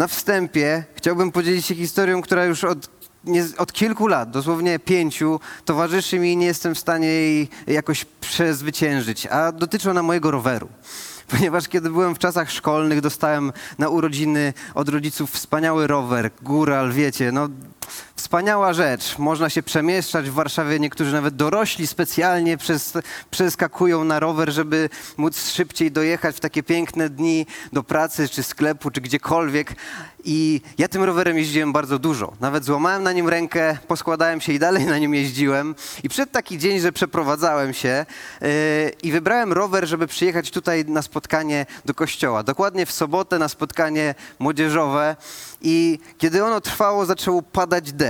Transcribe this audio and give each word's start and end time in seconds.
na 0.00 0.06
wstępie 0.06 0.84
chciałbym 0.94 1.32
podzielić 1.32 1.66
się 1.66 1.74
historią, 1.74 2.22
która 2.22 2.44
już 2.44 2.64
od, 2.64 2.90
nie, 3.24 3.44
od 3.58 3.72
kilku 3.72 4.06
lat, 4.06 4.30
dosłownie 4.30 4.78
pięciu, 4.78 5.40
towarzyszy 5.64 6.18
mi 6.18 6.32
i 6.32 6.36
nie 6.36 6.46
jestem 6.46 6.74
w 6.74 6.78
stanie 6.78 7.06
jej 7.06 7.48
jakoś 7.66 8.04
przezwyciężyć, 8.04 9.26
a 9.26 9.52
dotyczy 9.52 9.90
ona 9.90 10.02
mojego 10.02 10.30
roweru. 10.30 10.68
Ponieważ 11.32 11.68
kiedy 11.68 11.90
byłem 11.90 12.14
w 12.14 12.18
czasach 12.18 12.50
szkolnych, 12.50 13.00
dostałem 13.00 13.52
na 13.78 13.88
urodziny 13.88 14.52
od 14.74 14.88
rodziców 14.88 15.30
wspaniały 15.30 15.86
rower, 15.86 16.30
góral, 16.42 16.92
wiecie, 16.92 17.32
no 17.32 17.48
wspaniała 18.20 18.72
rzecz. 18.72 19.18
Można 19.18 19.50
się 19.50 19.62
przemieszczać 19.62 20.30
w 20.30 20.32
Warszawie, 20.32 20.80
niektórzy 20.80 21.12
nawet 21.12 21.36
dorośli 21.36 21.86
specjalnie 21.86 22.56
przez, 22.56 22.92
przeskakują 23.30 24.04
na 24.04 24.20
rower, 24.20 24.52
żeby 24.52 24.88
móc 25.16 25.50
szybciej 25.50 25.92
dojechać 25.92 26.36
w 26.36 26.40
takie 26.40 26.62
piękne 26.62 27.10
dni 27.10 27.46
do 27.72 27.82
pracy, 27.82 28.28
czy 28.28 28.42
sklepu, 28.42 28.90
czy 28.90 29.00
gdziekolwiek. 29.00 29.74
I 30.24 30.60
ja 30.78 30.88
tym 30.88 31.04
rowerem 31.04 31.38
jeździłem 31.38 31.72
bardzo 31.72 31.98
dużo. 31.98 32.32
Nawet 32.40 32.64
złamałem 32.64 33.02
na 33.02 33.12
nim 33.12 33.28
rękę, 33.28 33.78
poskładałem 33.88 34.40
się 34.40 34.52
i 34.52 34.58
dalej 34.58 34.86
na 34.86 34.98
nim 34.98 35.14
jeździłem. 35.14 35.74
I 36.02 36.08
przed 36.08 36.32
taki 36.32 36.58
dzień, 36.58 36.80
że 36.80 36.92
przeprowadzałem 36.92 37.74
się 37.74 38.06
yy, 38.40 38.48
i 39.02 39.12
wybrałem 39.12 39.52
rower, 39.52 39.86
żeby 39.86 40.06
przyjechać 40.06 40.50
tutaj 40.50 40.84
na 40.84 41.02
spotkanie 41.02 41.66
do 41.84 41.94
kościoła. 41.94 42.42
Dokładnie 42.42 42.86
w 42.86 42.92
sobotę 42.92 43.38
na 43.38 43.48
spotkanie 43.48 44.14
młodzieżowe. 44.38 45.16
I 45.62 45.98
kiedy 46.18 46.44
ono 46.44 46.60
trwało, 46.60 47.06
zaczął 47.06 47.42
padać 47.42 47.92
deszcz. 47.92 48.09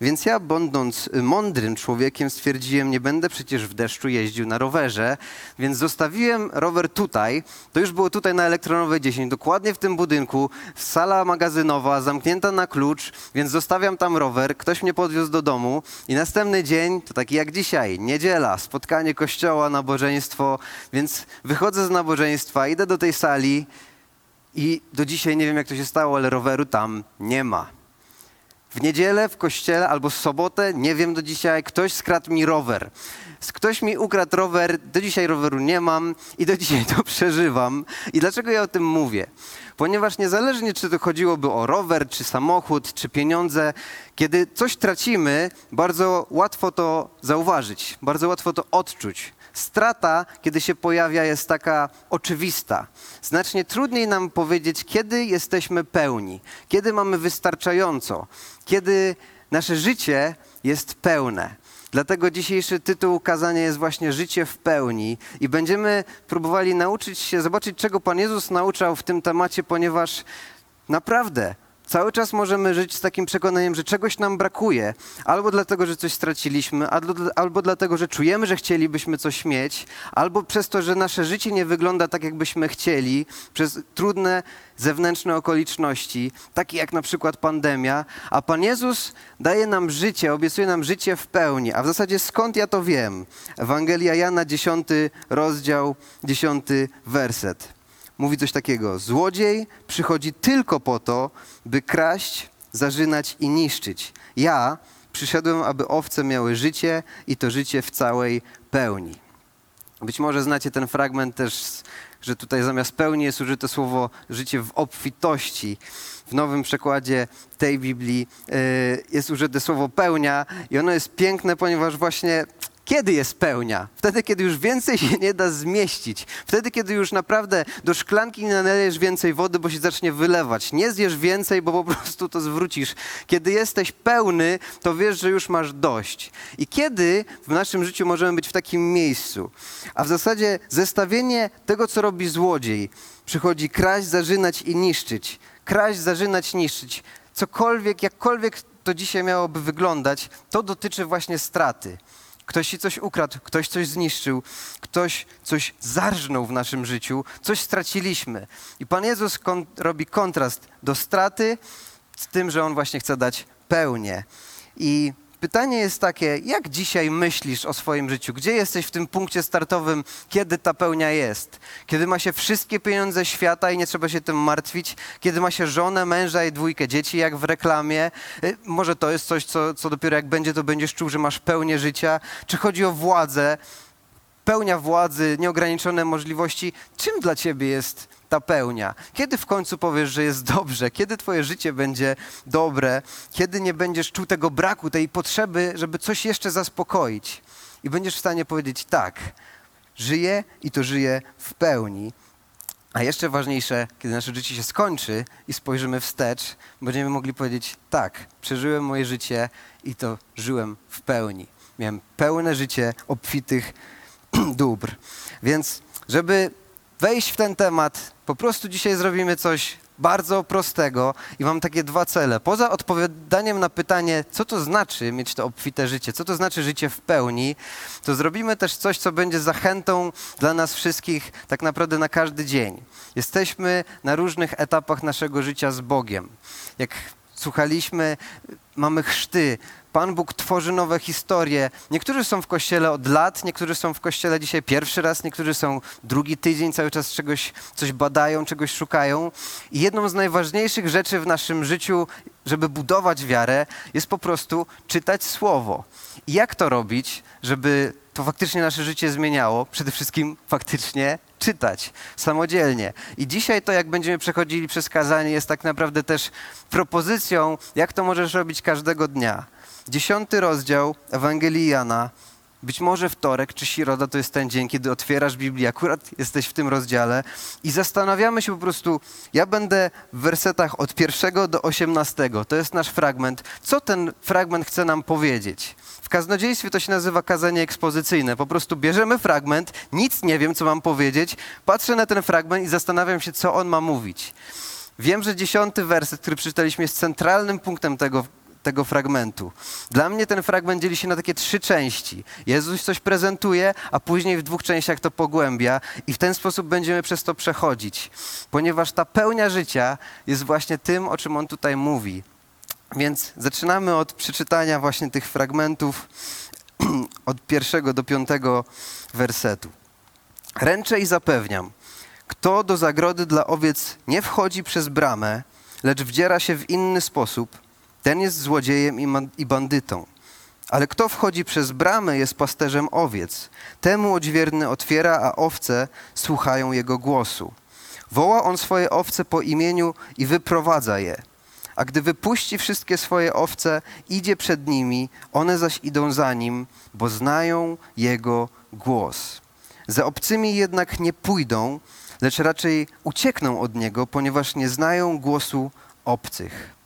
Więc 0.00 0.24
ja, 0.24 0.40
będąc 0.40 1.10
mądrym 1.22 1.76
człowiekiem, 1.76 2.30
stwierdziłem, 2.30 2.90
nie 2.90 3.00
będę 3.00 3.28
przecież 3.28 3.66
w 3.66 3.74
deszczu 3.74 4.08
jeździł 4.08 4.46
na 4.46 4.58
rowerze, 4.58 5.16
więc 5.58 5.76
zostawiłem 5.76 6.50
rower 6.52 6.88
tutaj. 6.88 7.42
To 7.72 7.80
już 7.80 7.92
było 7.92 8.10
tutaj 8.10 8.34
na 8.34 8.42
Elektronowej 8.42 9.00
10, 9.00 9.30
dokładnie 9.30 9.74
w 9.74 9.78
tym 9.78 9.96
budynku, 9.96 10.50
sala 10.74 11.24
magazynowa, 11.24 12.00
zamknięta 12.00 12.52
na 12.52 12.66
klucz, 12.66 13.12
więc 13.34 13.50
zostawiam 13.50 13.96
tam 13.96 14.16
rower, 14.16 14.56
ktoś 14.56 14.82
mnie 14.82 14.94
podwiózł 14.94 15.30
do 15.30 15.42
domu 15.42 15.82
i 16.08 16.14
następny 16.14 16.64
dzień, 16.64 17.02
to 17.02 17.14
taki 17.14 17.34
jak 17.34 17.52
dzisiaj, 17.52 17.98
niedziela, 17.98 18.58
spotkanie 18.58 19.14
kościoła, 19.14 19.70
nabożeństwo, 19.70 20.58
więc 20.92 21.26
wychodzę 21.44 21.86
z 21.86 21.90
nabożeństwa, 21.90 22.68
idę 22.68 22.86
do 22.86 22.98
tej 22.98 23.12
sali 23.12 23.66
i 24.54 24.80
do 24.92 25.04
dzisiaj 25.04 25.36
nie 25.36 25.46
wiem 25.46 25.56
jak 25.56 25.68
to 25.68 25.76
się 25.76 25.84
stało, 25.84 26.16
ale 26.16 26.30
roweru 26.30 26.66
tam 26.66 27.04
nie 27.20 27.44
ma. 27.44 27.79
W 28.70 28.82
niedzielę 28.82 29.28
w 29.28 29.36
kościele 29.36 29.88
albo 29.88 30.10
w 30.10 30.14
sobotę, 30.14 30.74
nie 30.74 30.94
wiem 30.94 31.14
do 31.14 31.22
dzisiaj, 31.22 31.62
ktoś 31.62 31.92
skradł 31.92 32.32
mi 32.32 32.46
rower. 32.46 32.90
Ktoś 33.52 33.82
mi 33.82 33.98
ukradł 33.98 34.36
rower, 34.36 34.78
do 34.78 35.00
dzisiaj 35.00 35.26
roweru 35.26 35.58
nie 35.58 35.80
mam 35.80 36.14
i 36.38 36.46
do 36.46 36.56
dzisiaj 36.60 36.84
to 36.84 37.02
przeżywam. 37.02 37.84
I 38.12 38.20
dlaczego 38.20 38.50
ja 38.50 38.62
o 38.62 38.68
tym 38.68 38.86
mówię? 38.86 39.26
Ponieważ 39.76 40.18
niezależnie 40.18 40.74
czy 40.74 40.90
to 40.90 40.98
chodziłoby 40.98 41.50
o 41.50 41.66
rower, 41.66 42.08
czy 42.08 42.24
samochód, 42.24 42.94
czy 42.94 43.08
pieniądze, 43.08 43.72
kiedy 44.14 44.46
coś 44.54 44.76
tracimy, 44.76 45.50
bardzo 45.72 46.26
łatwo 46.30 46.72
to 46.72 47.16
zauważyć, 47.22 47.98
bardzo 48.02 48.28
łatwo 48.28 48.52
to 48.52 48.64
odczuć. 48.70 49.32
Strata, 49.52 50.26
kiedy 50.42 50.60
się 50.60 50.74
pojawia, 50.74 51.24
jest 51.24 51.48
taka 51.48 51.88
oczywista. 52.10 52.86
Znacznie 53.22 53.64
trudniej 53.64 54.08
nam 54.08 54.30
powiedzieć, 54.30 54.84
kiedy 54.84 55.24
jesteśmy 55.24 55.84
pełni, 55.84 56.40
kiedy 56.68 56.92
mamy 56.92 57.18
wystarczająco, 57.18 58.26
kiedy 58.64 59.16
nasze 59.50 59.76
życie 59.76 60.34
jest 60.64 60.94
pełne. 60.94 61.56
Dlatego 61.92 62.30
dzisiejszy 62.30 62.80
tytuł 62.80 63.20
kazania 63.20 63.60
jest 63.60 63.78
właśnie 63.78 64.12
Życie 64.12 64.46
w 64.46 64.58
pełni 64.58 65.18
i 65.40 65.48
będziemy 65.48 66.04
próbowali 66.26 66.74
nauczyć 66.74 67.18
się, 67.18 67.42
zobaczyć, 67.42 67.78
czego 67.78 68.00
Pan 68.00 68.18
Jezus 68.18 68.50
nauczał 68.50 68.96
w 68.96 69.02
tym 69.02 69.22
temacie, 69.22 69.62
ponieważ 69.62 70.24
naprawdę 70.88 71.54
Cały 71.90 72.12
czas 72.12 72.32
możemy 72.32 72.74
żyć 72.74 72.94
z 72.94 73.00
takim 73.00 73.26
przekonaniem, 73.26 73.74
że 73.74 73.84
czegoś 73.84 74.18
nam 74.18 74.38
brakuje, 74.38 74.94
albo 75.24 75.50
dlatego, 75.50 75.86
że 75.86 75.96
coś 75.96 76.12
straciliśmy, 76.12 76.88
albo 77.36 77.62
dlatego, 77.62 77.96
że 77.96 78.08
czujemy, 78.08 78.46
że 78.46 78.56
chcielibyśmy 78.56 79.18
coś 79.18 79.44
mieć, 79.44 79.86
albo 80.12 80.42
przez 80.42 80.68
to, 80.68 80.82
że 80.82 80.94
nasze 80.94 81.24
życie 81.24 81.52
nie 81.52 81.64
wygląda 81.64 82.08
tak, 82.08 82.24
jakbyśmy 82.24 82.68
chcieli, 82.68 83.26
przez 83.54 83.78
trudne 83.94 84.42
zewnętrzne 84.76 85.36
okoliczności, 85.36 86.32
takie 86.54 86.78
jak 86.78 86.92
na 86.92 87.02
przykład 87.02 87.36
pandemia, 87.36 88.04
a 88.30 88.42
Pan 88.42 88.62
Jezus 88.62 89.12
daje 89.40 89.66
nam 89.66 89.90
życie, 89.90 90.34
obiecuje 90.34 90.66
nam 90.66 90.84
życie 90.84 91.16
w 91.16 91.26
pełni. 91.26 91.72
A 91.72 91.82
w 91.82 91.86
zasadzie 91.86 92.18
skąd 92.18 92.56
ja 92.56 92.66
to 92.66 92.82
wiem? 92.82 93.26
Ewangelia 93.58 94.14
Jana, 94.14 94.44
10 94.44 94.88
rozdział, 95.30 95.96
10 96.24 96.66
werset 97.06 97.79
mówi 98.20 98.36
coś 98.36 98.52
takiego: 98.52 98.98
Złodziej 98.98 99.66
przychodzi 99.86 100.32
tylko 100.32 100.80
po 100.80 100.98
to, 100.98 101.30
by 101.66 101.82
kraść, 101.82 102.50
zarzynać 102.72 103.36
i 103.40 103.48
niszczyć. 103.48 104.12
Ja 104.36 104.78
przyszedłem, 105.12 105.62
aby 105.62 105.88
owce 105.88 106.24
miały 106.24 106.56
życie 106.56 107.02
i 107.26 107.36
to 107.36 107.50
życie 107.50 107.82
w 107.82 107.90
całej 107.90 108.42
pełni. 108.70 109.14
Być 110.02 110.20
może 110.20 110.42
znacie 110.42 110.70
ten 110.70 110.88
fragment 110.88 111.36
też, 111.36 111.82
że 112.22 112.36
tutaj 112.36 112.62
zamiast 112.62 112.92
pełni 112.92 113.24
jest 113.24 113.40
użyte 113.40 113.68
słowo 113.68 114.10
życie 114.30 114.62
w 114.62 114.72
obfitości. 114.74 115.78
W 116.26 116.32
nowym 116.32 116.62
przekładzie 116.62 117.28
tej 117.58 117.78
Biblii 117.78 118.28
e, 118.48 118.56
jest 119.12 119.30
użyte 119.30 119.60
słowo 119.60 119.88
pełnia 119.88 120.46
i 120.70 120.78
ono 120.78 120.92
jest 120.92 121.14
piękne, 121.14 121.56
ponieważ 121.56 121.96
właśnie 121.96 122.46
kiedy 122.90 123.12
jest 123.12 123.38
pełnia? 123.38 123.88
Wtedy, 123.96 124.22
kiedy 124.22 124.44
już 124.44 124.58
więcej 124.58 124.98
się 124.98 125.18
nie 125.18 125.34
da 125.34 125.50
zmieścić. 125.50 126.26
Wtedy, 126.46 126.70
kiedy 126.70 126.94
już 126.94 127.12
naprawdę 127.12 127.64
do 127.84 127.94
szklanki 127.94 128.44
nie 128.44 128.52
nalejesz 128.52 128.98
więcej 128.98 129.34
wody, 129.34 129.58
bo 129.58 129.70
się 129.70 129.78
zacznie 129.78 130.12
wylewać. 130.12 130.72
Nie 130.72 130.92
zjesz 130.92 131.16
więcej, 131.16 131.62
bo 131.62 131.84
po 131.84 131.94
prostu 131.94 132.28
to 132.28 132.40
zwrócisz. 132.40 132.94
Kiedy 133.26 133.52
jesteś 133.52 133.92
pełny, 133.92 134.58
to 134.80 134.94
wiesz, 134.94 135.20
że 135.20 135.30
już 135.30 135.48
masz 135.48 135.72
dość. 135.72 136.30
I 136.58 136.66
kiedy 136.66 137.24
w 137.48 137.48
naszym 137.48 137.84
życiu 137.84 138.06
możemy 138.06 138.32
być 138.32 138.48
w 138.48 138.52
takim 138.52 138.92
miejscu? 138.92 139.50
A 139.94 140.04
w 140.04 140.08
zasadzie 140.08 140.58
zestawienie 140.68 141.50
tego, 141.66 141.86
co 141.86 142.02
robi 142.02 142.28
złodziej. 142.28 142.90
Przychodzi 143.26 143.68
kraść, 143.68 144.06
zarzynać 144.06 144.62
i 144.62 144.76
niszczyć. 144.76 145.38
Kraść, 145.64 145.98
zarzynać, 145.98 146.54
niszczyć. 146.54 147.02
Cokolwiek, 147.32 148.02
jakkolwiek 148.02 148.62
to 148.84 148.94
dzisiaj 148.94 149.24
miałoby 149.24 149.60
wyglądać, 149.60 150.30
to 150.50 150.62
dotyczy 150.62 151.04
właśnie 151.04 151.38
straty. 151.38 151.98
Ktoś 152.50 152.68
ci 152.68 152.78
coś 152.78 152.98
ukradł, 152.98 153.38
ktoś 153.44 153.68
coś 153.68 153.88
zniszczył, 153.88 154.42
ktoś 154.80 155.26
coś 155.42 155.74
zarżnął 155.80 156.46
w 156.46 156.52
naszym 156.52 156.86
życiu, 156.86 157.24
coś 157.42 157.60
straciliśmy. 157.60 158.46
I 158.80 158.86
Pan 158.86 159.04
Jezus 159.04 159.38
kon 159.38 159.66
robi 159.76 160.06
kontrast 160.06 160.68
do 160.82 160.94
straty 160.94 161.58
z 162.16 162.26
tym, 162.26 162.50
że 162.50 162.64
On 162.64 162.74
właśnie 162.74 163.00
chce 163.00 163.16
dać 163.16 163.46
pełnię. 163.68 164.24
I 164.76 165.12
Pytanie 165.40 165.78
jest 165.78 166.00
takie, 166.00 166.38
jak 166.44 166.68
dzisiaj 166.68 167.10
myślisz 167.10 167.64
o 167.64 167.74
swoim 167.74 168.10
życiu? 168.10 168.34
Gdzie 168.34 168.52
jesteś 168.52 168.86
w 168.86 168.90
tym 168.90 169.06
punkcie 169.06 169.42
startowym, 169.42 170.04
kiedy 170.28 170.58
ta 170.58 170.74
pełnia 170.74 171.10
jest? 171.10 171.60
Kiedy 171.86 172.06
ma 172.06 172.18
się 172.18 172.32
wszystkie 172.32 172.80
pieniądze 172.80 173.24
świata 173.24 173.70
i 173.70 173.78
nie 173.78 173.86
trzeba 173.86 174.08
się 174.08 174.20
tym 174.20 174.36
martwić? 174.36 174.96
Kiedy 175.20 175.40
ma 175.40 175.50
się 175.50 175.66
żonę, 175.66 176.06
męża 176.06 176.44
i 176.44 176.52
dwójkę 176.52 176.88
dzieci, 176.88 177.18
jak 177.18 177.36
w 177.36 177.44
reklamie? 177.44 178.10
Y, 178.44 178.56
może 178.64 178.96
to 178.96 179.10
jest 179.10 179.26
coś, 179.26 179.44
co, 179.44 179.74
co 179.74 179.90
dopiero 179.90 180.16
jak 180.16 180.28
będzie, 180.28 180.54
to 180.54 180.64
będziesz 180.64 180.94
czuł, 180.94 181.08
że 181.08 181.18
masz 181.18 181.38
pełnię 181.38 181.78
życia? 181.78 182.20
Czy 182.46 182.56
chodzi 182.56 182.84
o 182.84 182.92
władzę? 182.92 183.58
Pełnia 184.44 184.78
władzy, 184.78 185.36
nieograniczone 185.40 186.04
możliwości. 186.04 186.72
Czym 186.96 187.20
dla 187.20 187.36
ciebie 187.36 187.66
jest 187.66 188.08
ta 188.28 188.40
pełnia? 188.40 188.94
Kiedy 189.12 189.38
w 189.38 189.46
końcu 189.46 189.78
powiesz, 189.78 190.10
że 190.10 190.22
jest 190.22 190.44
dobrze? 190.44 190.90
Kiedy 190.90 191.16
twoje 191.16 191.44
życie 191.44 191.72
będzie 191.72 192.16
dobre? 192.46 193.02
Kiedy 193.32 193.60
nie 193.60 193.74
będziesz 193.74 194.12
czuł 194.12 194.26
tego 194.26 194.50
braku, 194.50 194.90
tej 194.90 195.08
potrzeby, 195.08 195.72
żeby 195.74 195.98
coś 195.98 196.24
jeszcze 196.24 196.50
zaspokoić? 196.50 197.42
I 197.84 197.90
będziesz 197.90 198.16
w 198.16 198.18
stanie 198.18 198.44
powiedzieć 198.44 198.84
tak, 198.84 199.20
żyję 199.96 200.44
i 200.62 200.70
to 200.70 200.82
żyję 200.82 201.22
w 201.38 201.54
pełni. 201.54 202.12
A 202.92 203.02
jeszcze 203.02 203.28
ważniejsze, 203.28 203.88
kiedy 203.98 204.14
nasze 204.14 204.34
życie 204.34 204.54
się 204.54 204.62
skończy 204.62 205.24
i 205.48 205.52
spojrzymy 205.52 206.00
wstecz, 206.00 206.56
będziemy 206.82 207.10
mogli 207.10 207.34
powiedzieć 207.34 207.76
tak, 207.90 208.26
przeżyłem 208.40 208.84
moje 208.84 209.04
życie 209.04 209.48
i 209.84 209.94
to 209.94 210.18
żyłem 210.36 210.76
w 210.88 211.00
pełni. 211.00 211.46
Miałem 211.78 212.00
pełne 212.16 212.54
życie 212.54 212.94
obfitych 213.08 213.72
dóbr. 214.56 214.94
Więc, 215.42 215.82
żeby 216.08 216.50
wejść 217.00 217.30
w 217.30 217.36
ten 217.36 217.56
temat, 217.56 218.12
po 218.26 218.34
prostu 218.34 218.68
dzisiaj 218.68 218.94
zrobimy 218.94 219.36
coś 219.36 219.76
bardzo 219.98 220.44
prostego 220.44 221.14
i 221.38 221.44
mam 221.44 221.60
takie 221.60 221.84
dwa 221.84 222.06
cele. 222.06 222.40
Poza 222.40 222.70
odpowiadaniem 222.70 223.60
na 223.60 223.68
pytanie, 223.68 224.24
co 224.30 224.44
to 224.44 224.60
znaczy 224.60 225.12
mieć 225.12 225.34
to 225.34 225.44
obfite 225.44 225.88
życie, 225.88 226.12
co 226.12 226.24
to 226.24 226.36
znaczy 226.36 226.62
życie 226.62 226.88
w 226.88 227.00
pełni, 227.00 227.56
to 228.04 228.14
zrobimy 228.14 228.56
też 228.56 228.76
coś, 228.76 228.98
co 228.98 229.12
będzie 229.12 229.40
zachętą 229.40 230.12
dla 230.38 230.54
nas 230.54 230.74
wszystkich 230.74 231.32
tak 231.48 231.62
naprawdę 231.62 231.98
na 231.98 232.08
każdy 232.08 232.44
dzień. 232.44 232.82
Jesteśmy 233.16 233.84
na 234.04 234.16
różnych 234.16 234.54
etapach 234.56 235.02
naszego 235.02 235.42
życia 235.42 235.70
z 235.70 235.80
Bogiem. 235.80 236.28
Jak 236.78 236.90
słuchaliśmy, 237.34 238.16
mamy 238.76 239.02
chrzty. 239.02 239.58
Pan 239.92 240.14
Bóg 240.14 240.34
tworzy 240.34 240.72
nowe 240.72 240.98
historie. 240.98 241.70
Niektórzy 241.90 242.24
są 242.24 242.42
w 242.42 242.46
kościele 242.46 242.90
od 242.90 243.06
lat, 243.06 243.44
niektórzy 243.44 243.74
są 243.74 243.94
w 243.94 244.00
kościele 244.00 244.40
dzisiaj 244.40 244.62
pierwszy 244.62 245.02
raz, 245.02 245.24
niektórzy 245.24 245.54
są 245.54 245.80
drugi 246.04 246.36
tydzień, 246.36 246.72
cały 246.72 246.90
czas 246.90 247.12
czegoś 247.12 247.52
coś 247.74 247.92
badają, 247.92 248.44
czegoś 248.44 248.72
szukają. 248.72 249.30
I 249.72 249.80
jedną 249.80 250.08
z 250.08 250.14
najważniejszych 250.14 250.88
rzeczy 250.88 251.20
w 251.20 251.26
naszym 251.26 251.64
życiu, 251.64 252.06
żeby 252.46 252.68
budować 252.68 253.26
wiarę, 253.26 253.66
jest 253.94 254.06
po 254.06 254.18
prostu 254.18 254.66
czytać 254.86 255.24
słowo. 255.24 255.84
I 256.26 256.32
jak 256.32 256.54
to 256.54 256.68
robić, 256.68 257.22
żeby 257.42 257.92
to 258.14 258.24
faktycznie 258.24 258.62
nasze 258.62 258.84
życie 258.84 259.10
zmieniało? 259.10 259.66
Przede 259.66 259.90
wszystkim 259.90 260.36
faktycznie 260.48 261.18
czytać 261.38 261.92
samodzielnie. 262.16 262.92
I 263.16 263.26
dzisiaj 263.26 263.62
to, 263.62 263.72
jak 263.72 263.90
będziemy 263.90 264.18
przechodzili 264.18 264.68
przez 264.68 264.88
kazanie, 264.88 265.30
jest 265.30 265.48
tak 265.48 265.64
naprawdę 265.64 266.02
też 266.02 266.30
propozycją, 266.70 267.58
jak 267.74 267.92
to 267.92 268.04
możesz 268.04 268.34
robić 268.34 268.62
każdego 268.62 269.08
dnia. 269.08 269.46
Dziesiąty 269.88 270.40
rozdział 270.40 270.94
Ewangelii 271.10 271.66
Jana, 271.66 272.10
być 272.62 272.80
może 272.80 273.08
wtorek 273.08 273.54
czy 273.54 273.66
środa 273.66 274.06
to 274.06 274.18
jest 274.18 274.32
ten 274.32 274.50
dzień, 274.50 274.68
kiedy 274.68 274.90
otwierasz 274.90 275.36
Biblię, 275.36 275.68
akurat 275.68 276.00
jesteś 276.18 276.46
w 276.46 276.52
tym 276.52 276.68
rozdziale 276.68 277.24
i 277.64 277.70
zastanawiamy 277.70 278.42
się 278.42 278.52
po 278.52 278.58
prostu, 278.58 279.00
ja 279.32 279.46
będę 279.46 279.90
w 280.12 280.20
wersetach 280.20 280.80
od 280.80 280.94
pierwszego 280.94 281.48
do 281.48 281.62
osiemnastego, 281.62 282.44
to 282.44 282.56
jest 282.56 282.74
nasz 282.74 282.88
fragment, 282.88 283.42
co 283.62 283.80
ten 283.80 284.12
fragment 284.20 284.66
chce 284.66 284.84
nam 284.84 285.02
powiedzieć. 285.02 285.76
W 286.02 286.08
kaznodziejstwie 286.08 286.70
to 286.70 286.80
się 286.80 286.92
nazywa 286.92 287.22
kazanie 287.22 287.62
ekspozycyjne, 287.62 288.36
po 288.36 288.46
prostu 288.46 288.76
bierzemy 288.76 289.18
fragment, 289.18 289.72
nic 289.92 290.22
nie 290.22 290.38
wiem, 290.38 290.54
co 290.54 290.64
mam 290.64 290.82
powiedzieć, 290.82 291.36
patrzę 291.64 291.96
na 291.96 292.06
ten 292.06 292.22
fragment 292.22 292.64
i 292.64 292.68
zastanawiam 292.68 293.20
się, 293.20 293.32
co 293.32 293.54
on 293.54 293.68
ma 293.68 293.80
mówić. 293.80 294.34
Wiem, 294.98 295.22
że 295.22 295.36
dziesiąty 295.36 295.84
werset, 295.84 296.20
który 296.20 296.36
przeczytaliśmy, 296.36 296.84
jest 296.84 296.98
centralnym 296.98 297.58
punktem 297.58 297.96
tego 297.96 298.24
tego 298.62 298.84
fragmentu. 298.84 299.52
Dla 299.90 300.08
mnie 300.08 300.26
ten 300.26 300.42
fragment 300.42 300.82
dzieli 300.82 300.96
się 300.96 301.08
na 301.08 301.16
takie 301.16 301.34
trzy 301.34 301.60
części. 301.60 302.24
Jezus 302.46 302.82
coś 302.82 303.00
prezentuje, 303.00 303.74
a 303.90 304.00
później 304.00 304.38
w 304.38 304.42
dwóch 304.42 304.62
częściach 304.62 305.00
to 305.00 305.10
pogłębia 305.10 305.80
i 306.06 306.12
w 306.12 306.18
ten 306.18 306.34
sposób 306.34 306.66
będziemy 306.66 307.02
przez 307.02 307.22
to 307.22 307.34
przechodzić, 307.34 308.10
ponieważ 308.50 308.92
ta 308.92 309.04
pełnia 309.04 309.50
życia 309.50 309.98
jest 310.26 310.44
właśnie 310.44 310.78
tym, 310.78 311.08
o 311.08 311.16
czym 311.16 311.36
on 311.36 311.46
tutaj 311.46 311.76
mówi. 311.76 312.22
Więc 312.96 313.32
zaczynamy 313.36 313.94
od 313.96 314.12
przeczytania 314.12 314.80
właśnie 314.80 315.10
tych 315.10 315.28
fragmentów 315.28 316.08
od 317.26 317.46
pierwszego 317.46 317.94
do 317.94 318.04
piątego 318.04 318.64
wersetu. 319.14 319.68
Ręczę 320.60 321.00
i 321.00 321.06
zapewniam, 321.06 321.70
kto 322.26 322.64
do 322.64 322.76
zagrody 322.76 323.26
dla 323.26 323.46
owiec 323.46 323.96
nie 324.08 324.22
wchodzi 324.22 324.64
przez 324.64 324.88
bramę, 324.88 325.42
lecz 325.82 326.02
wdziera 326.02 326.40
się 326.40 326.54
w 326.56 326.70
inny 326.70 327.00
sposób– 327.00 327.58
ten 328.02 328.20
jest 328.20 328.40
złodziejem 328.40 329.00
i 329.38 329.46
bandytą. 329.46 330.06
Ale 330.70 330.86
kto 330.86 331.08
wchodzi 331.08 331.44
przez 331.44 331.72
bramę, 331.72 332.18
jest 332.18 332.34
pasterzem 332.34 332.88
owiec. 332.90 333.50
Temu 333.80 334.14
odźwierny 334.14 334.68
otwiera, 334.68 335.20
a 335.22 335.36
owce 335.36 335.88
słuchają 336.14 336.72
jego 336.72 336.98
głosu. 336.98 337.52
Woła 338.10 338.44
on 338.44 338.58
swoje 338.58 338.90
owce 338.90 339.24
po 339.24 339.40
imieniu 339.40 339.94
i 340.18 340.26
wyprowadza 340.26 340.98
je. 340.98 341.22
A 341.76 341.84
gdy 341.84 342.02
wypuści 342.02 342.58
wszystkie 342.58 342.96
swoje 342.96 343.34
owce, 343.34 343.82
idzie 344.08 344.36
przed 344.36 344.68
nimi, 344.68 345.08
one 345.32 345.58
zaś 345.58 345.80
idą 345.82 346.12
za 346.12 346.34
nim, 346.34 346.66
bo 346.94 347.08
znają 347.08 347.76
jego 347.96 348.48
głos. 348.72 349.40
Za 349.88 350.04
obcymi 350.04 350.56
jednak 350.56 351.00
nie 351.00 351.12
pójdą, 351.12 351.80
lecz 352.20 352.38
raczej 352.38 352.86
uciekną 353.04 353.60
od 353.60 353.74
niego, 353.74 354.06
ponieważ 354.06 354.54
nie 354.54 354.68
znają 354.68 355.18
głosu 355.18 355.70
obcych. 356.04 356.79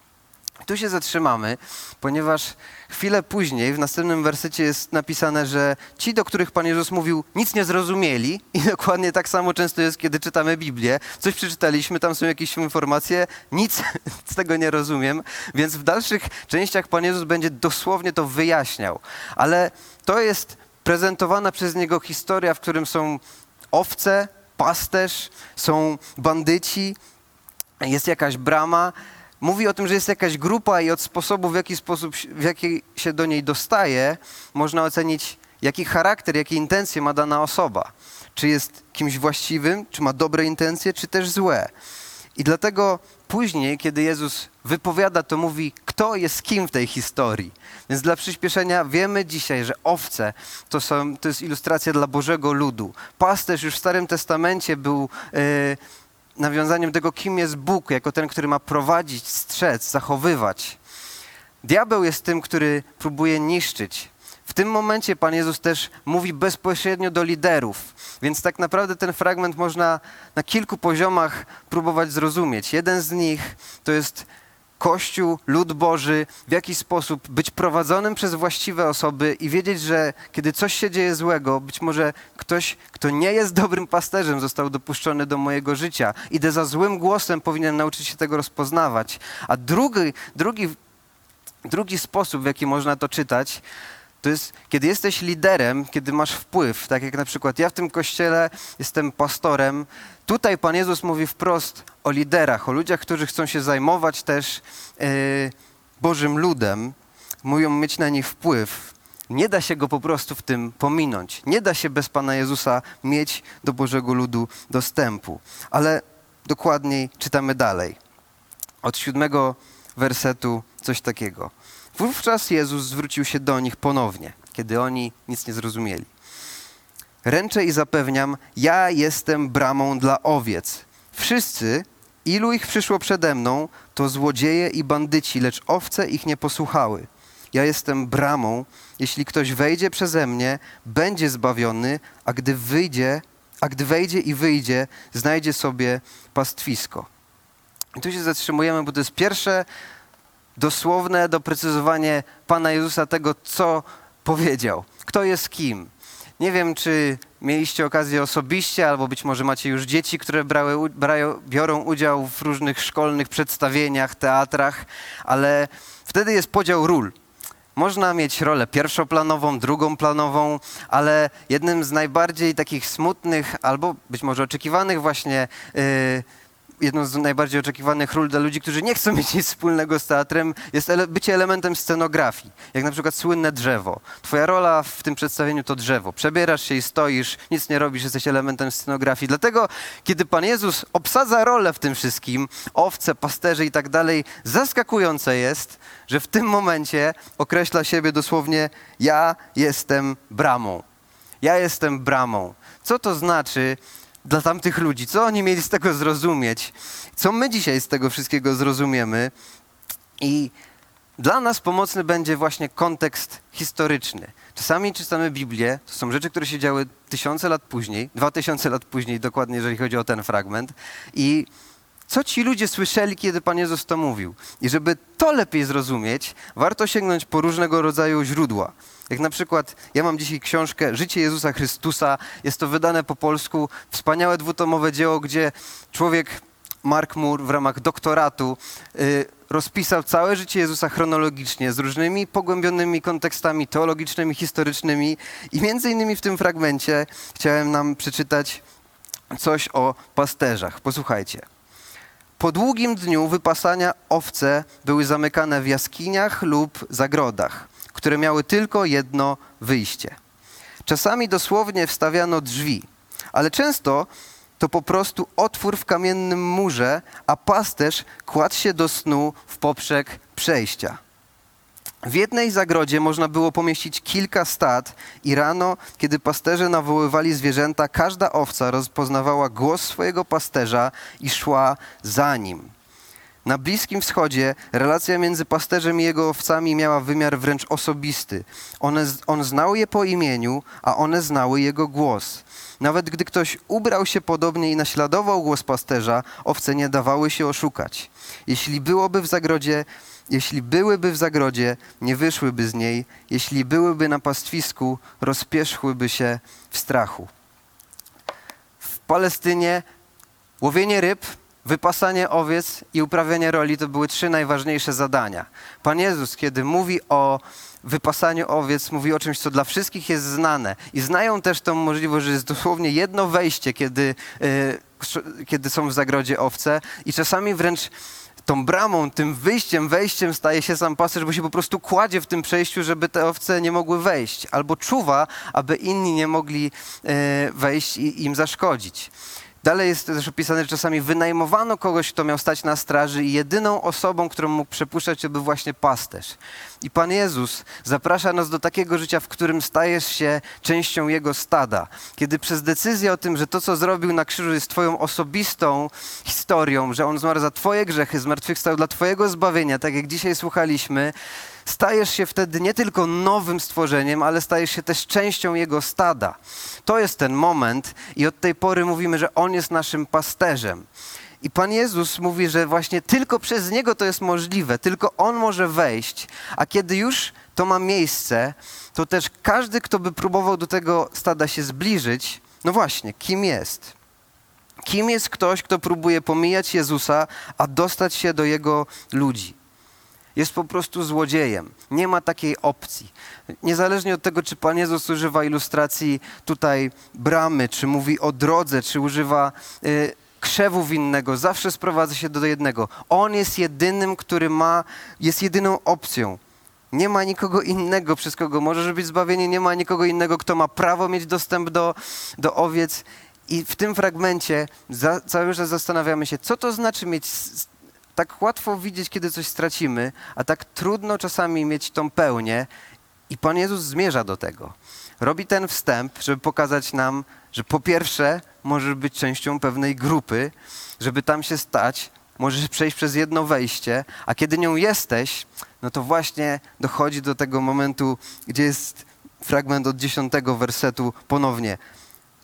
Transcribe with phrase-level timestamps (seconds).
[0.67, 1.59] Tu się zatrzymamy,
[2.01, 2.55] ponieważ
[2.89, 7.55] chwilę później w następnym wersecie jest napisane, że ci, do których Pan Jezus mówił, nic
[7.55, 11.01] nie zrozumieli i dokładnie tak samo często jest, kiedy czytamy Biblię.
[11.19, 13.83] Coś przeczytaliśmy, tam są jakieś informacje, nic
[14.31, 15.23] z tego nie rozumiem,
[15.55, 19.01] więc w dalszych częściach Pan Jezus będzie dosłownie to wyjaśniał.
[19.37, 19.71] Ale
[20.05, 23.19] to jest prezentowana przez Niego historia, w którym są
[23.71, 26.97] owce, pasterz, są bandyci,
[27.81, 28.93] jest jakaś brama
[29.45, 32.83] mówi o tym, że jest jakaś grupa i od sposobu, w jaki sposób, w jaki
[32.97, 34.17] się do niej dostaje,
[34.55, 37.93] można ocenić, jaki charakter, jakie intencje ma dana osoba.
[38.35, 41.69] Czy jest kimś właściwym, czy ma dobre intencje, czy też złe.
[42.37, 42.99] I dlatego
[43.29, 47.53] później, kiedy Jezus wypowiada, to mówi, kto jest kim w tej historii.
[47.91, 50.33] Więc dla przyspieszenia wiemy dzisiaj, że owce
[50.69, 52.95] to, są, to jest ilustracja dla Bożego ludu.
[53.19, 55.09] Pasterz już w Starym Testamencie był.
[55.33, 55.77] Yy,
[56.37, 60.79] nawiązaniem tego, kim jest Bóg, jako ten, który ma prowadzić, strzec, zachowywać.
[61.65, 64.09] Diabeł jest tym, który próbuje niszczyć.
[64.45, 69.57] W tym momencie Pan Jezus też mówi bezpośrednio do liderów, więc tak naprawdę ten fragment
[69.57, 70.01] można
[70.37, 72.73] na kilku poziomach próbować zrozumieć.
[72.73, 74.27] Jeden z nich to jest
[74.79, 80.53] Kościół, lud Boży, w jaki sposób być prowadzonym przez właściwe osoby i wiedzieć, że kiedy
[80.53, 85.39] coś się dzieje złego, być może ktoś, kto nie jest dobrym pasterzem, został dopuszczony do
[85.39, 86.15] mojego życia.
[86.31, 89.21] Idę za złym głosem, powinien nauczyć się tego rozpoznawać.
[89.49, 90.69] A drugi, drugi,
[91.65, 93.63] drugi sposób, w jaki można to czytać,
[94.25, 97.91] to jest, kiedy jesteś liderem, kiedy masz wpływ, tak jak na przykład ja w tym
[97.91, 99.87] kościele jestem pastorem,
[100.27, 104.63] tutaj Pan Jezus mówi wprost o liderach, o ludziach, którzy chcą się zajmować też
[105.01, 105.07] yy,
[106.01, 106.93] Bożym ludem,
[107.43, 108.95] mówią mieć na nich wpływ.
[109.31, 111.43] Nie da się go po prostu w tym pominąć.
[111.47, 115.41] Nie da się bez Pana Jezusa mieć do Bożego ludu dostępu.
[115.71, 116.03] Ale
[116.47, 117.97] dokładniej czytamy dalej.
[118.83, 119.55] Od siódmego
[119.97, 121.51] wersetu coś takiego.
[121.99, 126.05] Wówczas Jezus zwrócił się do nich ponownie, kiedy oni nic nie zrozumieli.
[127.25, 130.85] Ręczę i zapewniam, ja jestem bramą dla owiec.
[131.13, 131.85] Wszyscy,
[132.25, 137.07] ilu ich przyszło przede mną, to złodzieje i bandyci, lecz owce ich nie posłuchały.
[137.53, 138.65] Ja jestem bramą.
[138.99, 143.23] Jeśli ktoś wejdzie przeze mnie, będzie zbawiony, a gdy wyjdzie,
[143.61, 146.01] a gdy wejdzie i wyjdzie, znajdzie sobie
[146.35, 147.07] pastwisko.
[147.97, 149.65] I tu się zatrzymujemy, bo to jest pierwsze
[150.57, 153.83] dosłowne doprecyzowanie Pana Jezusa tego, co
[154.25, 154.85] powiedział.
[155.05, 155.91] Kto jest kim?
[156.41, 161.41] Nie wiem, czy mieliście okazję osobiście, albo być może macie już dzieci, które brały, brają,
[161.49, 164.85] biorą udział w różnych szkolnych przedstawieniach, teatrach,
[165.25, 165.69] ale
[166.05, 167.13] wtedy jest podział ról.
[167.77, 174.43] Można mieć rolę pierwszoplanową, drugą planową, ale jednym z najbardziej takich smutnych, albo być może
[174.43, 175.83] oczekiwanych właśnie yy,
[176.85, 180.55] jedną z najbardziej oczekiwanych ról dla ludzi, którzy nie chcą mieć nic wspólnego z teatrem,
[180.73, 182.53] jest ele bycie elementem scenografii.
[182.75, 184.01] Jak na przykład słynne drzewo.
[184.23, 186.13] Twoja rola w tym przedstawieniu to drzewo.
[186.13, 189.29] Przebierasz się i stoisz, nic nie robisz, jesteś elementem scenografii.
[189.29, 189.69] Dlatego,
[190.05, 195.79] kiedy Pan Jezus obsadza rolę w tym wszystkim, owce, pasterze i tak dalej, zaskakujące jest,
[196.07, 200.83] że w tym momencie określa siebie dosłownie ja jestem bramą.
[201.43, 202.55] Ja jestem bramą.
[202.83, 203.77] Co to znaczy
[204.25, 205.07] dla tamtych ludzi?
[205.07, 206.73] Co oni mieli z tego zrozumieć?
[207.17, 209.31] Co my dzisiaj z tego wszystkiego zrozumiemy?
[210.21, 210.51] I
[211.19, 214.33] dla nas pomocny będzie właśnie kontekst historyczny.
[214.55, 218.85] Czasami czytamy Biblię, to są rzeczy, które się działy tysiące lat później, dwa tysiące lat
[218.85, 220.73] później dokładnie, jeżeli chodzi o ten fragment.
[221.15, 221.47] I
[222.07, 224.35] co ci ludzie słyszeli, kiedy Pan Jezus to mówił?
[224.61, 228.73] I żeby to lepiej zrozumieć, warto sięgnąć po różnego rodzaju źródła.
[229.11, 232.19] Jak na przykład, ja mam dzisiaj książkę Życie Jezusa Chrystusa.
[232.45, 235.53] Jest to wydane po polsku, wspaniałe dwutomowe dzieło, gdzie
[235.93, 236.41] człowiek,
[236.83, 238.57] Mark Moore, w ramach doktoratu
[239.01, 245.17] y, rozpisał całe życie Jezusa chronologicznie, z różnymi pogłębionymi kontekstami teologicznymi, historycznymi.
[245.53, 248.63] I między innymi w tym fragmencie chciałem nam przeczytać
[249.39, 250.81] coś o pasterzach.
[250.81, 251.54] Posłuchajcie.
[252.39, 259.37] Po długim dniu wypasania owce były zamykane w jaskiniach lub zagrodach które miały tylko jedno
[259.61, 260.15] wyjście.
[260.85, 262.83] Czasami dosłownie wstawiano drzwi,
[263.33, 264.07] ale często
[264.59, 270.19] to po prostu otwór w kamiennym murze, a pasterz kładł się do snu w poprzek
[270.37, 270.99] przejścia.
[272.07, 278.33] W jednej zagrodzie można było pomieścić kilka stad i rano, kiedy pasterze nawoływali zwierzęta, każda
[278.33, 282.69] owca rozpoznawała głos swojego pasterza i szła za nim.
[283.47, 288.45] Na Bliskim Wschodzie relacja między pasterzem i jego owcami miała wymiar wręcz osobisty.
[288.81, 292.45] One, on znał je po imieniu, a one znały jego głos.
[292.81, 298.11] Nawet gdy ktoś ubrał się podobnie i naśladował głos pasterza, owce nie dawały się oszukać.
[298.47, 299.85] Jeśli byłoby w zagrodzie,
[300.31, 303.05] jeśli byłyby w zagrodzie, nie wyszłyby z niej.
[303.31, 306.41] Jeśli byłyby na pastwisku, rozpierzchłyby się
[306.71, 307.29] w strachu.
[308.79, 309.83] W Palestynie
[310.61, 311.27] łowienie ryb
[311.65, 315.47] wypasanie owiec i uprawianie roli to były trzy najważniejsze zadania.
[315.83, 317.41] Pan Jezus, kiedy mówi o
[317.85, 320.77] wypasaniu owiec, mówi o czymś, co dla wszystkich jest znane.
[320.93, 325.93] I znają też tą możliwość, że jest dosłownie jedno wejście, kiedy, yy, kiedy są w
[325.93, 327.91] zagrodzie owce i czasami wręcz
[328.47, 332.27] tą bramą, tym wyjściem, wejściem staje się sam pasterz, bo się po prostu kładzie w
[332.27, 334.47] tym przejściu, żeby te owce nie mogły wejść.
[334.51, 337.11] Albo czuwa, aby inni nie mogli yy,
[337.53, 339.11] wejść i im zaszkodzić.
[339.65, 343.83] Dalej jest też opisane, że czasami wynajmowano kogoś, kto miał stać na straży i jedyną
[343.83, 346.35] osobą, którą mógł przepuszczać, był właśnie pasterz.
[346.83, 351.87] I Pan Jezus zaprasza nas do takiego życia, w którym stajesz się częścią Jego stada.
[352.17, 355.91] Kiedy przez decyzję o tym, że to, co zrobił na krzyżu jest Twoją osobistą
[356.25, 361.13] historią, że On zmarł za Twoje grzechy, zmartwychwstał dla Twojego zbawienia, tak jak dzisiaj słuchaliśmy,
[361.65, 366.35] stajesz się wtedy nie tylko nowym stworzeniem, ale stajesz się też częścią Jego stada.
[366.85, 370.87] To jest ten moment i od tej pory mówimy, że On jest naszym pasterzem.
[371.43, 375.69] I Pan Jezus mówi, że właśnie tylko przez Niego to jest możliwe, tylko On może
[375.69, 378.55] wejść, a kiedy już to ma miejsce,
[378.95, 383.93] to też każdy, kto by próbował do tego stada się zbliżyć, no właśnie, kim jest?
[384.85, 387.27] Kim jest ktoś, kto próbuje pomijać Jezusa,
[387.59, 389.55] a dostać się do Jego ludzi?
[390.37, 391.71] Jest po prostu złodziejem.
[391.91, 393.13] Nie ma takiej opcji.
[393.63, 399.01] Niezależnie od tego, czy Pan Jezus używa ilustracji tutaj bramy, czy mówi o drodze, czy
[399.01, 399.53] używa
[399.85, 402.89] y, krzewu winnego, zawsze sprowadza się do jednego.
[403.09, 404.85] On jest jedynym, który ma,
[405.21, 406.39] jest jedyną opcją.
[406.93, 410.69] Nie ma nikogo innego, przez kogo możesz być zbawienie, nie ma nikogo innego, kto ma
[410.69, 411.95] prawo mieć dostęp do,
[412.39, 413.05] do owiec.
[413.49, 417.27] I w tym fragmencie za, cały czas zastanawiamy się, co to znaczy mieć
[418.15, 422.67] tak łatwo widzieć, kiedy coś stracimy, a tak trudno czasami mieć tą pełnię.
[423.31, 424.73] I Pan Jezus zmierza do tego.
[425.21, 430.51] Robi ten wstęp, żeby pokazać nam, że po pierwsze możesz być częścią pewnej grupy,
[431.01, 435.47] żeby tam się stać, możesz przejść przez jedno wejście, a kiedy nią jesteś,
[435.83, 439.07] no to właśnie dochodzi do tego momentu, gdzie jest
[439.41, 441.79] fragment od dziesiątego wersetu ponownie.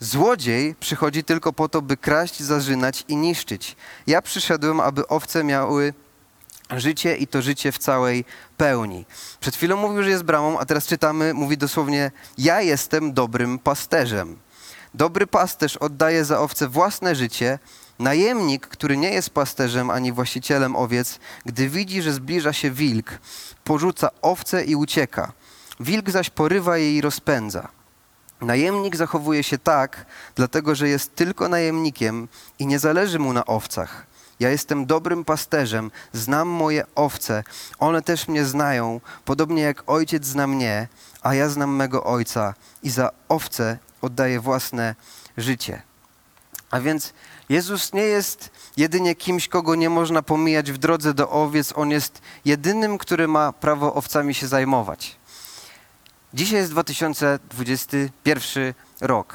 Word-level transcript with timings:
Złodziej 0.03 0.75
przychodzi 0.81 1.25
tylko 1.25 1.53
po 1.53 1.69
to, 1.69 1.83
by 1.83 1.97
kraść, 1.97 2.41
zarzynać 2.43 3.05
i 3.09 3.17
niszczyć. 3.17 3.77
Ja 4.07 4.23
przyszedłem, 4.23 4.81
aby 4.81 5.09
owce 5.09 5.45
miały 5.45 5.95
życie 6.77 7.17
i 7.17 7.27
to 7.27 7.43
życie 7.43 7.73
w 7.73 7.79
całej 7.79 8.25
pełni. 8.57 9.07
Przed 9.41 9.57
chwilą 9.57 9.77
mówił, 9.77 10.03
że 10.03 10.11
jest 10.11 10.25
bramą, 10.25 10.59
a 10.59 10.67
teraz 10.67 10.87
czytamy, 10.87 11.35
mówi 11.35 11.59
dosłownie: 11.59 12.11
Ja 12.39 12.61
jestem 12.61 13.13
dobrym 13.13 13.59
pasterzem. 13.59 14.39
Dobry 14.95 15.27
pasterz 15.27 15.77
oddaje 15.77 16.25
za 16.25 16.41
owce 16.41 16.69
własne 16.69 17.15
życie. 17.15 17.59
Najemnik, 17.99 18.67
który 18.67 18.97
nie 18.97 19.11
jest 19.11 19.31
pasterzem 19.31 19.91
ani 19.91 20.13
właścicielem 20.13 20.77
owiec, 20.77 21.19
gdy 21.45 21.69
widzi, 21.69 22.03
że 22.03 22.13
zbliża 22.13 22.53
się 22.53 22.71
wilk, 22.71 23.19
porzuca 23.65 24.11
owce 24.23 24.65
i 24.65 24.77
ucieka. 24.77 25.33
Wilk 25.81 26.11
zaś 26.11 26.31
porywa 26.31 26.79
je 26.79 26.97
i 26.97 27.01
rozpędza. 27.01 27.80
Najemnik 28.41 28.97
zachowuje 28.97 29.43
się 29.43 29.59
tak, 29.59 30.07
dlatego 30.35 30.75
że 30.75 30.89
jest 30.89 31.15
tylko 31.15 31.49
najemnikiem 31.49 32.29
i 32.59 32.67
nie 32.67 32.79
zależy 32.79 33.19
mu 33.19 33.33
na 33.33 33.47
owcach. 33.47 34.07
Ja 34.41 34.51
jestem 34.51 34.87
dobrym 34.87 35.25
pasterzem, 35.25 35.91
znam 36.13 36.49
moje 36.49 36.85
owce, 36.95 37.45
one 37.79 38.03
też 38.03 38.29
mnie 38.29 38.45
znają, 38.45 39.01
podobnie 39.25 39.63
jak 39.63 39.83
ojciec 39.87 40.25
zna 40.25 40.47
mnie, 40.47 40.89
a 41.23 41.35
ja 41.35 41.49
znam 41.49 41.77
mego 41.77 42.05
ojca 42.05 42.55
i 42.83 42.91
za 42.91 43.11
owce 43.29 43.79
oddaję 44.03 44.41
własne 44.41 44.95
życie. 45.37 45.83
A 46.71 46.81
więc 46.81 47.13
Jezus 47.49 47.93
nie 47.93 48.03
jest 48.03 48.51
jedynie 48.77 49.15
kimś, 49.15 49.49
kogo 49.49 49.75
nie 49.75 49.91
można 49.91 50.23
pomijać 50.23 50.73
w 50.73 50.79
drodze 50.79 51.15
do 51.15 51.31
owiec. 51.31 51.73
On 51.77 51.91
jest 51.91 52.23
jedynym, 52.45 52.99
który 52.99 53.29
ma 53.29 53.53
prawo 53.53 53.95
owcami 53.95 54.35
się 54.35 54.49
zajmować. 54.49 55.20
Dzisiaj 56.35 56.59
jest 56.59 56.71
2021 56.71 58.75
rok. 59.01 59.35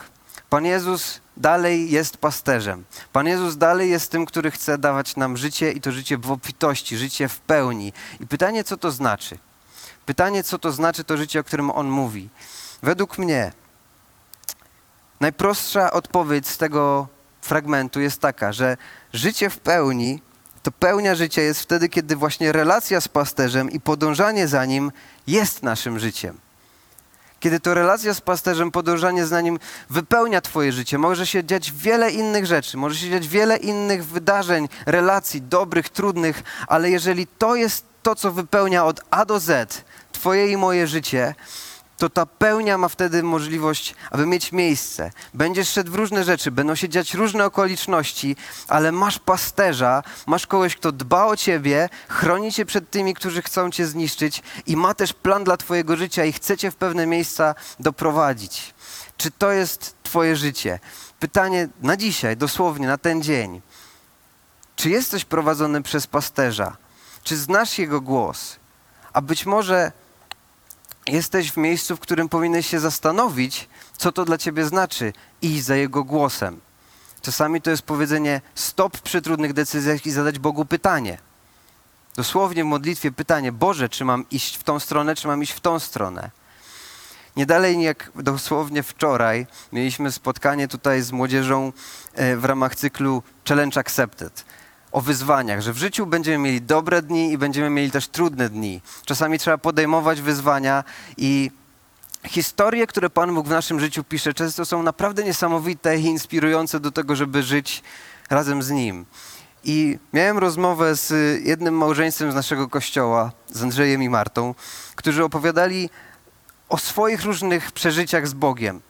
Pan 0.50 0.66
Jezus 0.66 1.22
dalej 1.38 1.92
jest 1.92 2.18
pasterzem. 2.18 2.86
Pan 3.14 3.28
Jezus 3.28 3.58
dalej 3.58 3.90
jest 3.90 4.12
tym, 4.12 4.26
który 4.26 4.52
chce 4.52 4.78
dawać 4.78 5.16
nam 5.16 5.38
życie 5.38 5.72
i 5.72 5.82
to 5.82 5.92
życie 5.92 6.18
w 6.18 6.32
obfitości, 6.32 6.98
życie 6.98 7.28
w 7.28 7.40
pełni. 7.40 7.94
I 8.20 8.28
pytanie, 8.28 8.64
co 8.64 8.78
to 8.78 8.92
znaczy? 8.92 9.38
Pytanie, 10.06 10.44
co 10.44 10.60
to 10.60 10.72
znaczy 10.72 11.04
to 11.04 11.18
życie, 11.18 11.40
o 11.40 11.44
którym 11.44 11.72
On 11.72 11.90
mówi. 11.90 12.30
Według 12.84 13.18
mnie 13.18 13.52
najprostsza 15.20 15.92
odpowiedź 15.92 16.48
z 16.48 16.58
tego 16.58 17.08
fragmentu 17.42 18.02
jest 18.02 18.22
taka, 18.22 18.54
że 18.54 18.78
życie 19.14 19.50
w 19.50 19.60
pełni, 19.60 20.22
to 20.64 20.72
pełnia 20.72 21.16
życia 21.16 21.42
jest 21.42 21.62
wtedy, 21.62 21.90
kiedy 21.90 22.16
właśnie 22.16 22.52
relacja 22.52 23.02
z 23.02 23.08
pasterzem 23.08 23.72
i 23.72 23.80
podążanie 23.80 24.48
za 24.48 24.66
nim 24.66 24.92
jest 25.28 25.64
naszym 25.64 26.00
życiem. 26.00 26.45
Kiedy 27.46 27.60
to 27.60 27.74
relacja 27.74 28.14
z 28.14 28.22
pasterzem, 28.22 28.72
podążanie 28.72 29.26
za 29.26 29.42
nim 29.42 29.60
wypełnia 29.90 30.42
Twoje 30.42 30.72
życie, 30.72 30.98
może 30.98 31.28
się 31.28 31.44
dziać 31.44 31.72
wiele 31.72 32.12
innych 32.12 32.46
rzeczy, 32.46 32.78
może 32.78 32.96
się 32.96 33.10
dziać 33.10 33.28
wiele 33.28 33.58
innych 33.58 34.06
wydarzeń, 34.06 34.70
relacji, 34.86 35.42
dobrych, 35.42 35.90
trudnych, 35.90 36.44
ale 36.68 36.90
jeżeli 36.90 37.28
to 37.28 37.56
jest 37.56 37.86
to, 38.04 38.16
co 38.16 38.32
wypełnia 38.32 38.86
od 38.86 39.02
A 39.12 39.26
do 39.26 39.40
Z 39.40 39.84
Twoje 40.12 40.52
i 40.52 40.58
moje 40.58 40.88
życie, 40.88 41.36
to 41.98 42.10
ta 42.10 42.26
pełnia 42.26 42.78
ma 42.78 42.90
wtedy 42.90 43.24
możliwość, 43.24 43.96
aby 44.12 44.26
mieć 44.26 44.52
miejsce. 44.52 45.12
Będziesz 45.34 45.70
szedł 45.70 45.92
w 45.92 45.96
różne 45.96 46.24
rzeczy, 46.24 46.52
będą 46.52 46.76
się 46.76 46.90
dziać 46.90 47.14
różne 47.14 47.46
okoliczności, 47.46 48.36
ale 48.68 48.92
masz 48.92 49.20
pasterza, 49.20 50.04
masz 50.28 50.48
kogoś, 50.48 50.76
kto 50.76 50.92
dba 50.92 51.26
o 51.26 51.38
ciebie, 51.38 51.90
chroni 52.10 52.52
cię 52.52 52.66
przed 52.66 52.90
tymi, 52.90 53.14
którzy 53.14 53.42
chcą 53.42 53.72
cię 53.72 53.88
zniszczyć 53.88 54.44
i 54.66 54.78
ma 54.78 54.94
też 54.94 55.14
plan 55.14 55.44
dla 55.44 55.58
twojego 55.58 55.96
życia 55.96 56.26
i 56.26 56.34
chce 56.34 56.58
cię 56.58 56.72
w 56.72 56.76
pewne 56.76 57.06
miejsca 57.08 57.56
doprowadzić. 57.80 58.74
Czy 59.18 59.32
to 59.32 59.52
jest 59.52 59.96
twoje 60.04 60.36
życie? 60.36 60.80
Pytanie 61.20 61.68
na 61.82 61.98
dzisiaj, 61.98 62.38
dosłownie, 62.38 62.88
na 62.88 62.98
ten 62.98 63.24
dzień. 63.24 63.62
Czy 64.76 64.90
jesteś 64.90 65.26
prowadzony 65.26 65.82
przez 65.82 66.08
pasterza? 66.08 66.78
Czy 67.24 67.38
znasz 67.38 67.78
jego 67.78 68.02
głos? 68.02 68.56
A 69.14 69.22
być 69.22 69.46
może 69.46 69.92
jesteś 71.08 71.52
w 71.52 71.58
miejscu, 71.58 71.96
w 71.96 72.00
którym 72.00 72.30
powinieneś 72.30 72.68
się 72.68 72.80
zastanowić, 72.80 73.70
co 73.98 74.12
to 74.12 74.26
dla 74.26 74.38
ciebie 74.38 74.66
znaczy 74.66 75.14
iść 75.42 75.64
za 75.64 75.76
Jego 75.76 76.04
głosem. 76.04 76.62
Czasami 77.22 77.62
to 77.62 77.70
jest 77.70 77.84
powiedzenie 77.84 78.42
stop 78.56 79.00
przy 79.00 79.22
trudnych 79.22 79.54
decyzjach 79.54 80.06
i 80.06 80.12
zadać 80.12 80.40
Bogu 80.40 80.66
pytanie. 80.66 81.18
Dosłownie 82.16 82.64
w 82.64 82.68
modlitwie 82.68 83.12
pytanie, 83.12 83.52
Boże, 83.52 83.90
czy 83.90 84.06
mam 84.06 84.26
iść 84.32 84.58
w 84.58 84.64
tą 84.64 84.80
stronę, 84.80 85.16
czy 85.16 85.28
mam 85.28 85.44
iść 85.44 85.52
w 85.52 85.60
tą 85.60 85.80
stronę. 85.80 86.32
Nie 87.36 87.46
dalej 87.46 87.82
jak 87.82 88.12
dosłownie 88.16 88.84
wczoraj 88.84 89.48
mieliśmy 89.72 90.12
spotkanie 90.12 90.68
tutaj 90.68 91.02
z 91.02 91.12
młodzieżą 91.12 91.74
e, 92.14 92.38
w 92.38 92.46
ramach 92.46 92.76
cyklu 92.76 93.24
Challenge 93.48 93.80
Accepted 93.80 94.46
o 94.96 95.02
wyzwaniach, 95.02 95.62
że 95.62 95.74
w 95.74 95.78
życiu 95.78 96.06
będziemy 96.06 96.38
mieli 96.38 96.62
dobre 96.62 97.02
dni 97.02 97.32
i 97.32 97.38
będziemy 97.38 97.70
mieli 97.70 97.92
też 97.92 98.08
trudne 98.08 98.50
dni. 98.50 98.82
Czasami 99.06 99.40
trzeba 99.40 99.58
podejmować 99.58 100.22
wyzwania 100.22 100.84
i 101.18 101.52
historie, 102.28 102.88
które 102.88 103.10
Pan 103.10 103.36
Bóg 103.36 103.48
w 103.48 103.50
naszym 103.50 103.80
życiu 103.80 104.04
pisze, 104.04 104.34
często 104.34 104.66
są 104.66 104.84
naprawdę 104.84 105.24
niesamowite 105.24 105.98
i 105.98 106.06
inspirujące 106.06 106.80
do 106.80 106.92
tego, 106.92 107.16
żeby 107.16 107.44
żyć 107.44 107.84
razem 108.30 108.64
z 108.64 108.72
Nim. 108.72 109.06
I 109.64 110.00
miałem 110.14 110.38
rozmowę 110.38 110.96
z 110.96 111.12
jednym 111.46 111.78
małżeństwem 111.78 112.32
z 112.32 112.36
naszego 112.36 112.70
kościoła, 112.70 113.32
z 113.50 113.64
Andrzejem 113.64 114.04
i 114.04 114.10
Martą, 114.10 114.56
którzy 114.96 115.24
opowiadali 115.24 115.90
o 116.70 116.78
swoich 116.78 117.24
różnych 117.24 117.72
przeżyciach 117.72 118.28
z 118.28 118.34
Bogiem 118.34 118.82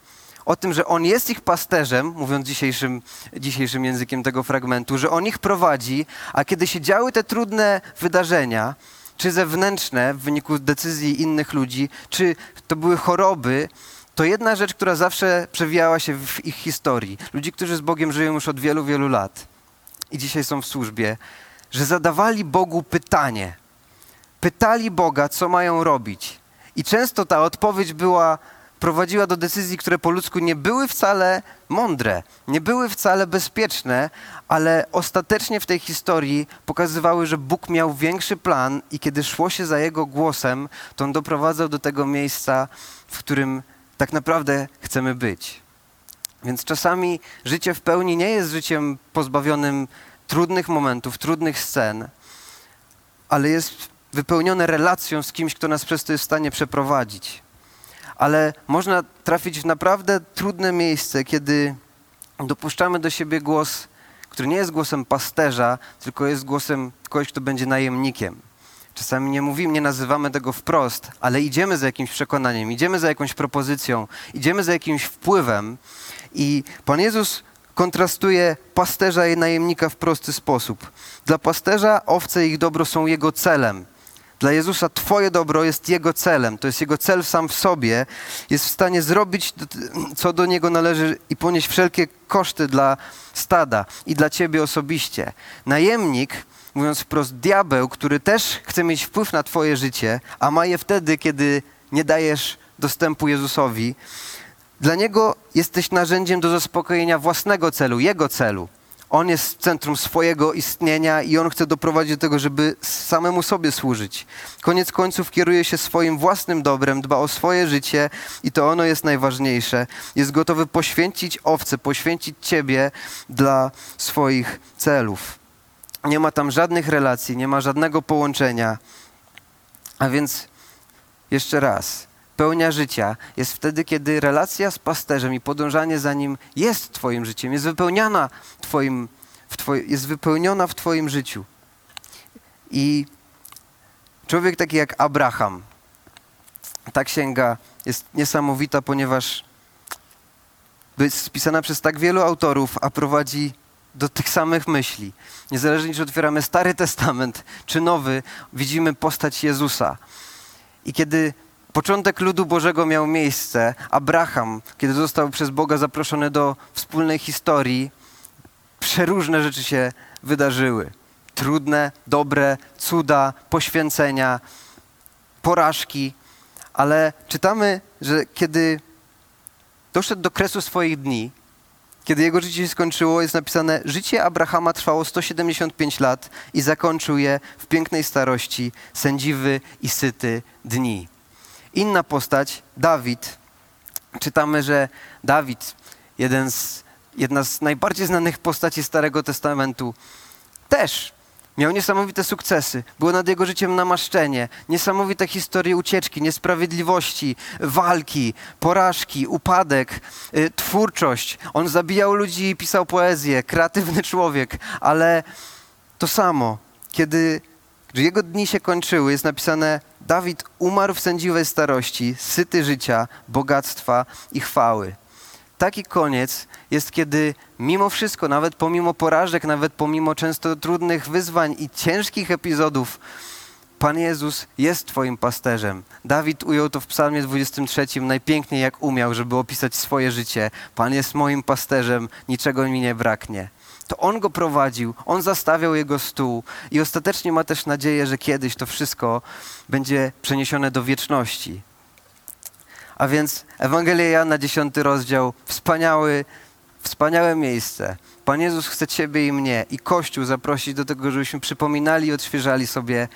o 0.46 0.56
tym, 0.56 0.74
że 0.74 0.86
On 0.86 1.06
jest 1.06 1.30
ich 1.30 1.42
pasterzem, 1.42 2.08
mówiąc 2.08 2.48
dzisiejszym, 2.48 3.02
dzisiejszym 3.38 3.86
językiem 3.86 4.24
tego 4.24 4.44
fragmentu, 4.44 4.98
że 4.98 5.10
On 5.10 5.26
ich 5.26 5.40
prowadzi, 5.40 6.06
a 6.34 6.46
kiedy 6.46 6.68
się 6.68 6.82
działy 6.82 7.12
te 7.12 7.24
trudne 7.24 7.82
wydarzenia, 8.00 8.76
czy 9.18 9.32
zewnętrzne 9.32 10.14
w 10.14 10.20
wyniku 10.20 10.60
decyzji 10.60 11.22
innych 11.22 11.54
ludzi, 11.54 11.90
czy 12.10 12.36
to 12.68 12.76
były 12.76 12.98
choroby, 12.98 13.70
to 14.16 14.24
jedna 14.24 14.56
rzecz, 14.56 14.74
która 14.74 14.96
zawsze 14.96 15.48
przewijała 15.52 16.00
się 16.00 16.14
w 16.14 16.46
ich 16.46 16.56
historii, 16.56 17.18
ludzi, 17.34 17.52
którzy 17.52 17.76
z 17.76 17.82
Bogiem 17.82 18.12
żyją 18.12 18.34
już 18.34 18.48
od 18.48 18.60
wielu, 18.60 18.86
wielu 18.86 19.08
lat 19.08 19.48
i 20.12 20.18
dzisiaj 20.18 20.44
są 20.44 20.62
w 20.62 20.66
służbie, 20.66 21.18
że 21.72 21.86
zadawali 21.86 22.44
Bogu 22.44 22.84
pytanie. 22.84 23.56
Pytali 24.42 24.92
Boga, 24.92 25.30
co 25.30 25.50
mają 25.50 25.84
robić. 25.84 26.40
I 26.76 26.84
często 26.84 27.26
ta 27.26 27.42
odpowiedź 27.42 27.94
była 27.94 28.38
prowadziła 28.86 29.28
do 29.28 29.38
decyzji, 29.38 29.78
które 29.78 30.00
po 30.00 30.10
ludzku 30.10 30.40
nie 30.40 30.56
były 30.56 30.88
wcale 30.88 31.42
mądre, 31.70 32.24
nie 32.48 32.62
były 32.62 32.90
wcale 32.90 33.28
bezpieczne, 33.28 34.10
ale 34.48 34.86
ostatecznie 34.92 35.60
w 35.60 35.66
tej 35.66 35.80
historii 35.80 36.48
pokazywały, 36.66 37.28
że 37.28 37.38
Bóg 37.38 37.70
miał 37.70 37.94
większy 37.94 38.38
plan 38.38 38.82
i 38.92 39.00
kiedy 39.00 39.24
szło 39.24 39.50
się 39.50 39.66
za 39.66 39.80
Jego 39.80 40.06
głosem, 40.06 40.70
to 40.96 41.04
On 41.04 41.12
doprowadzał 41.12 41.70
do 41.70 41.80
tego 41.80 42.06
miejsca, 42.06 42.68
w 43.08 43.20
którym 43.20 43.64
tak 43.98 44.14
naprawdę 44.14 44.68
chcemy 44.82 45.16
być. 45.16 45.62
Więc 46.44 46.64
czasami 46.64 47.20
życie 47.46 47.74
w 47.74 47.82
pełni 47.82 48.18
nie 48.18 48.30
jest 48.30 48.52
życiem 48.52 48.98
pozbawionym 49.14 49.88
trudnych 50.28 50.70
momentów, 50.70 51.18
trudnych 51.18 51.60
scen, 51.60 52.08
ale 53.30 53.50
jest 53.50 53.90
wypełnione 54.14 54.68
relacją 54.68 55.24
z 55.24 55.32
kimś, 55.32 55.56
kto 55.56 55.68
nas 55.68 55.86
przez 55.86 56.04
to 56.04 56.12
jest 56.12 56.22
w 56.22 56.26
stanie 56.26 56.52
przeprowadzić 56.52 57.45
ale 58.16 58.54
można 58.68 59.04
trafić 59.24 59.62
w 59.62 59.66
naprawdę 59.66 60.20
trudne 60.20 60.72
miejsce, 60.72 61.24
kiedy 61.24 61.76
dopuszczamy 62.40 63.00
do 63.00 63.10
siebie 63.10 63.42
głos, 63.42 63.88
który 64.30 64.48
nie 64.48 64.56
jest 64.56 64.72
głosem 64.72 65.06
pasterza, 65.06 65.78
tylko 66.00 66.26
jest 66.26 66.46
głosem 66.46 66.92
kogoś, 67.10 67.28
kto 67.28 67.42
będzie 67.42 67.66
najemnikiem. 67.66 68.42
Czasami 68.94 69.32
nie 69.32 69.42
mówimy, 69.42 69.74
nie 69.74 69.82
nazywamy 69.82 70.32
tego 70.32 70.54
wprost, 70.54 71.12
ale 71.20 71.42
idziemy 71.42 71.78
za 71.78 71.86
jakimś 71.86 72.12
przekonaniem, 72.12 72.72
idziemy 72.72 73.00
za 73.00 73.08
jakąś 73.08 73.34
propozycją, 73.34 74.08
idziemy 74.34 74.64
za 74.64 74.74
jakimś 74.74 75.04
wpływem 75.04 75.78
i 76.34 76.64
Pan 76.86 77.00
Jezus 77.00 77.44
kontrastuje 77.74 78.58
pasterza 78.74 79.28
i 79.28 79.38
najemnika 79.38 79.90
w 79.90 79.96
prosty 79.96 80.34
sposób. 80.34 80.92
Dla 81.26 81.38
pasterza 81.38 82.06
owce 82.06 82.48
i 82.48 82.52
ich 82.52 82.58
dobro 82.58 82.86
są 82.86 83.06
jego 83.06 83.32
celem. 83.32 83.86
Dla 84.40 84.52
Jezusa 84.52 84.90
Twoje 84.90 85.32
dobro 85.32 85.64
jest 85.64 85.90
Jego 85.90 86.14
celem, 86.14 86.58
to 86.58 86.68
jest 86.68 86.82
Jego 86.82 86.98
cel 86.98 87.24
sam 87.24 87.50
w 87.50 87.54
sobie. 87.54 88.06
Jest 88.50 88.66
w 88.66 88.70
stanie 88.70 89.02
zrobić, 89.02 89.54
co 90.16 90.34
do 90.34 90.46
Niego 90.46 90.70
należy 90.70 91.18
i 91.30 91.36
ponieść 91.36 91.68
wszelkie 91.68 92.08
koszty 92.28 92.68
dla 92.68 92.98
stada 93.34 93.86
i 94.06 94.16
dla 94.16 94.30
Ciebie 94.30 94.64
osobiście. 94.64 95.34
Najemnik, 95.66 96.46
mówiąc 96.74 97.00
wprost, 97.00 97.36
diabeł, 97.36 97.90
który 97.90 98.20
też 98.20 98.62
chce 98.64 98.84
mieć 98.84 99.04
wpływ 99.04 99.34
na 99.34 99.44
Twoje 99.44 99.78
życie, 99.78 100.20
a 100.40 100.52
ma 100.52 100.66
je 100.66 100.78
wtedy, 100.78 101.18
kiedy 101.18 101.62
nie 101.92 102.04
dajesz 102.04 102.58
dostępu 102.80 103.28
Jezusowi, 103.28 103.96
dla 104.82 104.96
niego 104.96 105.36
jesteś 105.56 105.92
narzędziem 105.92 106.40
do 106.40 106.50
zaspokojenia 106.50 107.20
własnego 107.20 107.72
celu, 107.72 108.00
Jego 108.00 108.30
celu. 108.30 108.68
On 109.10 109.30
jest 109.30 109.60
centrum 109.60 109.98
swojego 109.98 110.54
istnienia 110.54 111.22
i 111.22 111.38
on 111.38 111.50
chce 111.50 111.68
doprowadzić 111.68 112.16
do 112.16 112.22
tego, 112.22 112.40
żeby 112.40 112.76
samemu 112.82 113.44
sobie 113.44 113.72
służyć. 113.72 114.26
Koniec 114.62 114.92
końców 114.92 115.32
kieruje 115.32 115.64
się 115.64 115.78
swoim 115.78 116.18
własnym 116.18 116.64
dobrem, 116.64 117.02
dba 117.02 117.18
o 117.18 117.28
swoje 117.28 117.68
życie 117.68 118.10
i 118.44 118.52
to 118.52 118.70
ono 118.70 118.84
jest 118.84 119.04
najważniejsze. 119.04 119.88
Jest 120.16 120.32
gotowy 120.32 120.68
poświęcić 120.68 121.40
owce, 121.44 121.78
poświęcić 121.78 122.36
ciebie 122.42 122.92
dla 123.30 123.72
swoich 123.98 124.60
celów. 124.78 125.40
Nie 126.04 126.20
ma 126.20 126.32
tam 126.32 126.52
żadnych 126.52 126.88
relacji, 126.88 127.38
nie 127.38 127.48
ma 127.48 127.62
żadnego 127.62 128.02
połączenia. 128.02 128.78
A 130.00 130.10
więc 130.10 130.48
jeszcze 131.32 131.60
raz, 131.60 132.05
pełnia 132.38 132.72
życia 132.72 133.16
jest 133.38 133.54
wtedy, 133.54 133.84
kiedy 133.84 134.20
relacja 134.20 134.72
z 134.72 134.80
pasterzem 134.80 135.34
i 135.34 135.42
podążanie 135.42 136.00
za 136.00 136.14
nim 136.14 136.38
jest 136.56 136.92
Twoim 136.92 137.26
życiem, 137.26 137.54
jest 137.54 137.66
wypełniana 137.66 138.30
twoim, 138.62 139.08
w 139.50 139.58
twoj, 139.58 139.86
jest 139.88 140.08
wypełniona 140.08 140.68
w 140.68 140.76
Twoim 140.76 141.10
życiu. 141.10 141.46
I 142.72 143.06
człowiek 144.28 144.56
taki 144.56 144.76
jak 144.76 145.02
Abraham, 145.02 145.64
ta 146.94 147.04
księga 147.04 147.58
jest 147.86 148.06
niesamowita, 148.14 148.82
ponieważ 148.82 149.46
jest 150.98 151.22
spisana 151.22 151.62
przez 151.62 151.82
tak 151.82 152.00
wielu 152.00 152.22
autorów, 152.22 152.78
a 152.82 152.90
prowadzi 152.90 153.54
do 153.96 154.10
tych 154.10 154.30
samych 154.30 154.68
myśli. 154.68 155.14
Niezależnie, 155.52 155.94
czy 155.94 156.04
otwieramy 156.04 156.42
Stary 156.42 156.76
Testament, 156.76 157.44
czy 157.66 157.82
Nowy, 157.82 158.24
widzimy 158.54 158.94
postać 158.94 159.44
Jezusa. 159.44 159.98
I 160.86 160.94
kiedy 160.94 161.34
początek 161.76 162.20
ludu 162.20 162.46
Bożego 162.46 162.86
miał 162.86 163.08
miejsce, 163.08 163.76
Abraham, 163.90 164.62
kiedy 164.78 164.94
został 164.94 165.30
przez 165.30 165.50
Boga 165.50 165.78
zaproszony 165.78 166.32
do 166.32 166.56
wspólnej 166.74 167.20
historii, 167.20 167.92
przeróżne 168.80 169.44
rzeczy 169.44 169.64
się 169.64 169.92
wydarzyły. 170.24 170.92
Trudne, 171.34 171.92
dobre, 172.08 172.58
cuda, 172.78 173.34
poświęcenia, 173.50 174.40
porażki, 175.42 176.14
ale 176.74 177.14
czytamy, 177.28 177.82
że 178.02 178.26
kiedy 178.26 178.80
doszedł 179.94 180.22
do 180.22 180.32
kresu 180.32 180.62
swoich 180.62 181.02
dni, 181.02 181.32
kiedy 182.06 182.24
jego 182.24 182.42
życie 182.42 182.62
się 182.64 182.68
skończyło, 182.68 183.22
jest 183.22 183.34
napisane: 183.34 183.82
Życie 183.86 184.24
Abrahama 184.24 184.74
trwało 184.74 185.06
175 185.06 186.00
lat 186.00 186.30
i 186.54 186.62
zakończył 186.62 187.18
je 187.18 187.40
w 187.58 187.66
pięknej 187.66 188.04
starości, 188.04 188.72
sędziwy 188.94 189.62
i 189.82 189.90
syty 189.90 190.42
dni. 190.66 191.15
Inna 191.76 192.04
postać, 192.04 192.64
Dawid. 192.78 193.38
Czytamy, 194.20 194.64
że 194.64 194.90
Dawid, 195.24 195.76
jeden 196.18 196.52
z, 196.52 196.84
jedna 197.18 197.44
z 197.44 197.62
najbardziej 197.62 198.08
znanych 198.08 198.38
postaci 198.38 198.84
Starego 198.84 199.24
Testamentu, 199.24 199.94
też 200.70 201.16
Miał 201.58 201.72
niesamowite 201.72 202.24
sukcesy, 202.24 202.84
było 203.00 203.12
nad 203.12 203.28
jego 203.28 203.46
życiem 203.46 203.76
namaszczenie, 203.76 204.50
niesamowite 204.70 205.28
historie 205.28 205.78
ucieczki, 205.78 206.22
niesprawiedliwości, 206.22 207.36
walki, 207.60 208.34
porażki, 208.60 209.28
upadek, 209.28 210.00
y, 210.38 210.52
twórczość. 210.56 211.38
On 211.54 211.68
zabijał 211.68 212.14
ludzi 212.14 212.50
i 212.50 212.56
pisał 212.56 212.86
poezję, 212.86 213.44
kreatywny 213.44 214.04
człowiek, 214.04 214.58
ale 214.82 215.24
to 215.98 216.08
samo, 216.08 216.58
kiedy 216.92 217.42
jego 218.02 218.24
dni 218.24 218.48
się 218.48 218.60
kończyły, 218.60 219.12
jest 219.12 219.24
napisane: 219.24 219.80
Dawid 220.02 220.44
umarł 220.60 220.94
w 220.94 221.00
sędziwej 221.00 221.46
starości, 221.46 222.16
syty 222.20 222.64
życia, 222.64 223.08
bogactwa 223.28 224.06
i 224.32 224.40
chwały. 224.40 224.96
Taki 225.58 225.84
koniec 225.84 226.48
jest, 226.72 226.92
kiedy 226.92 227.34
mimo 227.60 227.90
wszystko, 227.90 228.28
nawet 228.28 228.56
pomimo 228.56 228.94
porażek, 228.94 229.44
nawet 229.44 229.74
pomimo 229.74 230.16
często 230.16 230.56
trudnych 230.56 231.10
wyzwań 231.10 231.56
i 231.60 231.70
ciężkich 231.70 232.32
epizodów, 232.32 233.00
Pan 233.80 234.00
Jezus 234.00 234.48
jest 234.58 234.88
Twoim 234.88 235.18
pasterzem. 235.18 235.84
Dawid 236.06 236.44
ujął 236.44 236.70
to 236.70 236.80
w 236.80 236.88
Psalmie 236.88 237.22
23 237.22 238.02
najpiękniej 238.02 238.62
jak 238.62 238.84
umiał, 238.84 239.14
żeby 239.14 239.36
opisać 239.36 239.76
swoje 239.76 240.12
życie. 240.12 240.52
Pan 240.76 240.94
jest 240.94 241.14
moim 241.14 241.44
pasterzem, 241.44 242.10
niczego 242.30 242.68
mi 242.68 242.82
nie 242.82 242.96
braknie. 242.96 243.50
To 243.88 243.98
On 243.98 244.20
go 244.20 244.30
prowadził, 244.30 244.94
On 245.06 245.22
zastawiał 245.22 245.76
jego 245.76 246.00
stół 246.00 246.44
i 246.72 246.82
ostatecznie 246.82 247.32
ma 247.32 247.44
też 247.44 247.66
nadzieję, 247.66 248.08
że 248.08 248.18
kiedyś 248.18 248.56
to 248.56 248.66
wszystko 248.66 249.22
będzie 249.70 250.12
przeniesione 250.22 250.72
do 250.72 250.84
wieczności. 250.84 251.62
A 252.96 253.08
więc 253.08 253.46
Ewangelia 253.60 254.06
Jana, 254.06 254.38
dziesiąty 254.38 254.84
rozdział, 254.84 255.34
wspaniały, 255.46 256.26
wspaniałe 256.80 257.36
miejsce. 257.36 257.98
Pan 258.26 258.42
Jezus 258.42 258.68
chce 258.68 258.88
Ciebie 258.88 259.28
i 259.28 259.32
mnie 259.32 259.66
i 259.70 259.80
Kościół 259.80 260.26
zaprosić 260.26 260.74
do 260.74 260.86
tego, 260.86 261.12
żebyśmy 261.12 261.40
przypominali 261.40 262.08
i 262.08 262.14
odświeżali 262.14 262.68
sobie 262.68 263.08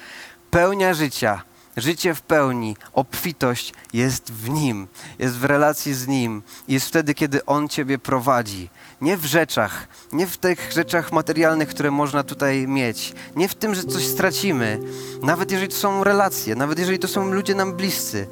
pełnia 0.52 0.94
życia, 0.94 1.42
życie 1.80 2.16
w 2.16 2.22
pełni, 2.22 2.76
obfitość 2.94 3.74
jest 3.94 4.32
w 4.32 4.50
Nim, 4.50 4.88
jest 5.20 5.36
w 5.36 5.44
relacji 5.44 5.94
z 5.94 6.08
Nim. 6.08 6.42
Jest 6.68 6.88
wtedy, 6.88 7.14
kiedy 7.14 7.46
On 7.46 7.68
Ciebie 7.68 7.98
prowadzi. 7.98 8.70
Nie 9.02 9.18
w 9.18 9.26
rzeczach, 9.26 9.88
nie 10.14 10.28
w 10.28 10.38
tych 10.38 10.72
rzeczach 10.72 11.12
materialnych, 11.12 11.70
które 11.70 11.92
można 11.92 12.24
tutaj 12.24 12.68
mieć, 12.68 13.14
nie 13.36 13.48
w 13.48 13.56
tym, 13.56 13.76
że 13.76 13.84
coś 13.84 14.08
stracimy, 14.08 14.80
nawet 15.22 15.52
jeżeli 15.52 15.72
to 15.72 15.76
są 15.78 16.04
relacje, 16.04 16.56
nawet 16.56 16.80
jeżeli 16.80 17.00
to 17.00 17.08
są 17.08 17.32
ludzie 17.32 17.56
nam 17.56 17.74
bliscy 17.74 18.28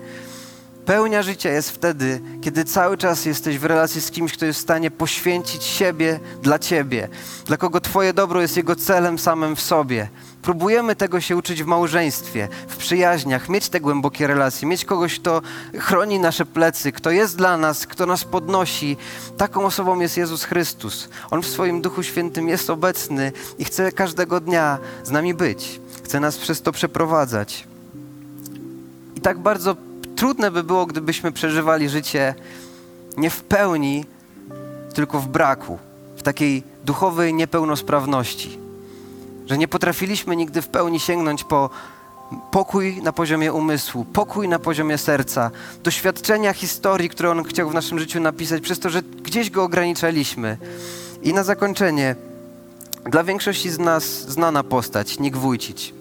Pełnia 0.87 1.23
życia 1.23 1.49
jest 1.49 1.71
wtedy, 1.71 2.21
kiedy 2.41 2.65
cały 2.65 2.97
czas 2.97 3.25
jesteś 3.25 3.57
w 3.57 3.65
relacji 3.65 4.01
z 4.01 4.11
kimś, 4.11 4.33
kto 4.33 4.45
jest 4.45 4.59
w 4.59 4.61
stanie 4.61 4.91
poświęcić 4.91 5.63
siebie 5.63 6.19
dla 6.41 6.59
ciebie, 6.59 7.09
dla 7.45 7.57
kogo 7.57 7.81
twoje 7.81 8.13
dobro 8.13 8.41
jest 8.41 8.57
jego 8.57 8.75
celem 8.75 9.19
samym 9.19 9.55
w 9.55 9.61
sobie. 9.61 10.09
Próbujemy 10.41 10.95
tego 10.95 11.21
się 11.21 11.35
uczyć 11.35 11.63
w 11.63 11.65
małżeństwie, 11.65 12.47
w 12.67 12.77
przyjaźniach, 12.77 13.49
mieć 13.49 13.69
te 13.69 13.79
głębokie 13.79 14.27
relacje, 14.27 14.67
mieć 14.67 14.85
kogoś, 14.85 15.19
kto 15.19 15.41
chroni 15.79 16.19
nasze 16.19 16.45
plecy, 16.45 16.91
kto 16.91 17.11
jest 17.11 17.37
dla 17.37 17.57
nas, 17.57 17.87
kto 17.87 18.05
nas 18.05 18.23
podnosi. 18.23 18.97
Taką 19.37 19.65
osobą 19.65 19.99
jest 19.99 20.17
Jezus 20.17 20.43
Chrystus. 20.43 21.09
On 21.31 21.41
w 21.41 21.47
swoim 21.47 21.81
Duchu 21.81 22.03
Świętym 22.03 22.49
jest 22.49 22.69
obecny 22.69 23.31
i 23.57 23.65
chce 23.65 23.91
każdego 23.91 24.39
dnia 24.39 24.77
z 25.03 25.11
nami 25.11 25.33
być. 25.33 25.81
Chce 26.03 26.19
nas 26.19 26.37
przez 26.37 26.61
to 26.61 26.71
przeprowadzać. 26.71 27.67
I 29.15 29.21
tak 29.21 29.39
bardzo 29.39 29.86
trudne 30.17 30.51
by 30.51 30.63
było, 30.63 30.85
gdybyśmy 30.85 31.31
przeżywali 31.31 31.89
życie 31.89 32.35
nie 33.17 33.29
w 33.29 33.43
pełni, 33.43 34.05
tylko 34.93 35.19
w 35.19 35.27
braku, 35.27 35.79
w 36.17 36.23
takiej 36.23 36.63
duchowej 36.85 37.33
niepełnosprawności. 37.33 38.59
Że 39.45 39.57
nie 39.57 39.67
potrafiliśmy 39.67 40.35
nigdy 40.35 40.61
w 40.61 40.67
pełni 40.67 40.99
sięgnąć 40.99 41.43
po 41.43 41.69
pokój 42.51 43.01
na 43.01 43.11
poziomie 43.11 43.53
umysłu, 43.53 44.05
pokój 44.05 44.47
na 44.47 44.59
poziomie 44.59 44.97
serca, 44.97 45.51
doświadczenia 45.83 46.53
historii, 46.53 47.09
które 47.09 47.31
On 47.31 47.43
chciał 47.43 47.69
w 47.69 47.73
naszym 47.73 47.99
życiu 47.99 48.19
napisać, 48.19 48.61
przez 48.61 48.79
to, 48.79 48.89
że 48.89 49.01
gdzieś 49.01 49.49
go 49.49 49.63
ograniczaliśmy. 49.63 50.57
I 51.23 51.33
na 51.33 51.43
zakończenie, 51.43 52.15
dla 53.05 53.23
większości 53.23 53.69
z 53.69 53.79
nas 53.79 54.03
znana 54.03 54.63
postać, 54.63 55.19
Nick 55.19 55.37
Wójcić. 55.37 55.93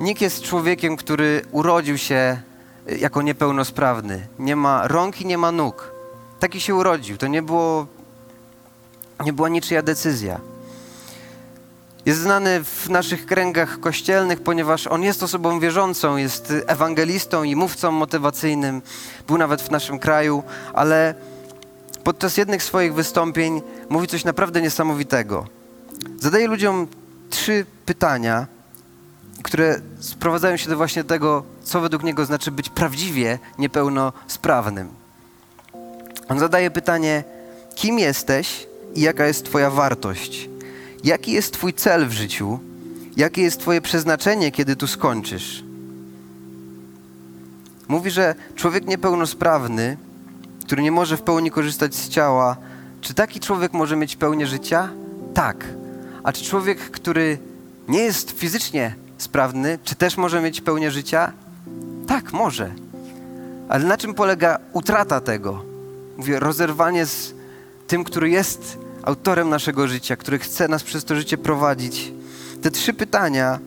Nick 0.00 0.20
jest 0.20 0.42
człowiekiem, 0.42 0.96
który 0.96 1.42
urodził 1.52 1.98
się 1.98 2.47
jako 2.98 3.22
niepełnosprawny. 3.22 4.26
Nie 4.38 4.56
ma 4.56 4.88
rąk 4.88 5.20
i 5.20 5.26
nie 5.26 5.38
ma 5.38 5.52
nóg. 5.52 5.92
Taki 6.40 6.60
się 6.60 6.74
urodził. 6.74 7.16
To 7.16 7.26
nie 7.26 7.42
było, 7.42 7.86
nie 9.24 9.32
była 9.32 9.48
niczyja 9.48 9.82
decyzja. 9.82 10.40
Jest 12.06 12.20
znany 12.20 12.64
w 12.64 12.88
naszych 12.88 13.26
kręgach 13.26 13.80
kościelnych, 13.80 14.40
ponieważ 14.40 14.86
on 14.86 15.02
jest 15.02 15.22
osobą 15.22 15.60
wierzącą, 15.60 16.16
jest 16.16 16.52
ewangelistą 16.66 17.42
i 17.42 17.56
mówcą 17.56 17.90
motywacyjnym. 17.90 18.82
Był 19.26 19.38
nawet 19.38 19.62
w 19.62 19.70
naszym 19.70 19.98
kraju, 19.98 20.42
ale 20.74 21.14
podczas 22.04 22.36
jednych 22.36 22.62
swoich 22.62 22.94
wystąpień 22.94 23.62
mówi 23.88 24.06
coś 24.06 24.24
naprawdę 24.24 24.62
niesamowitego. 24.62 25.46
Zadaje 26.20 26.48
ludziom 26.48 26.86
trzy 27.30 27.66
pytania, 27.86 28.46
które 29.42 29.80
sprowadzają 30.00 30.56
się 30.56 30.70
do 30.70 30.76
właśnie 30.76 31.04
tego, 31.04 31.44
co 31.62 31.80
według 31.80 32.02
niego 32.02 32.24
znaczy 32.24 32.50
być 32.50 32.68
prawdziwie 32.68 33.38
niepełnosprawnym. 33.58 34.88
On 36.28 36.38
zadaje 36.38 36.70
pytanie: 36.70 37.24
kim 37.74 37.98
jesteś 37.98 38.66
i 38.94 39.00
jaka 39.00 39.26
jest 39.26 39.44
Twoja 39.44 39.70
wartość? 39.70 40.48
Jaki 41.04 41.32
jest 41.32 41.52
Twój 41.52 41.74
cel 41.74 42.06
w 42.06 42.12
życiu? 42.12 42.58
Jakie 43.16 43.42
jest 43.42 43.60
Twoje 43.60 43.80
przeznaczenie, 43.80 44.52
kiedy 44.52 44.76
tu 44.76 44.86
skończysz? 44.86 45.64
Mówi, 47.88 48.10
że 48.10 48.34
człowiek 48.54 48.86
niepełnosprawny, 48.86 49.96
który 50.64 50.82
nie 50.82 50.92
może 50.92 51.16
w 51.16 51.22
pełni 51.22 51.50
korzystać 51.50 51.94
z 51.94 52.08
ciała, 52.08 52.56
czy 53.00 53.14
taki 53.14 53.40
człowiek 53.40 53.72
może 53.72 53.96
mieć 53.96 54.16
pełnię 54.16 54.46
życia? 54.46 54.88
Tak. 55.34 55.64
A 56.22 56.32
czy 56.32 56.44
człowiek, 56.44 56.78
który 56.78 57.38
nie 57.88 58.00
jest 58.00 58.30
fizycznie 58.30 58.94
sprawny, 59.18 59.78
czy 59.84 59.94
też 59.94 60.16
może 60.16 60.40
mieć 60.40 60.60
pełnię 60.60 60.90
życia? 60.90 61.32
Tak, 62.06 62.32
może. 62.32 62.70
Ale 63.68 63.84
na 63.84 63.96
czym 63.96 64.14
polega 64.14 64.58
utrata 64.72 65.20
tego? 65.20 65.64
Mówię, 66.16 66.40
rozerwanie 66.40 67.06
z 67.06 67.34
tym, 67.86 68.04
który 68.04 68.30
jest 68.30 68.78
autorem 69.02 69.48
naszego 69.48 69.88
życia, 69.88 70.16
który 70.16 70.38
chce 70.38 70.68
nas 70.68 70.82
przez 70.82 71.04
to 71.04 71.16
życie 71.16 71.38
prowadzić. 71.38 72.12
Te 72.62 72.70
trzy 72.70 72.94
pytania, 72.94 73.58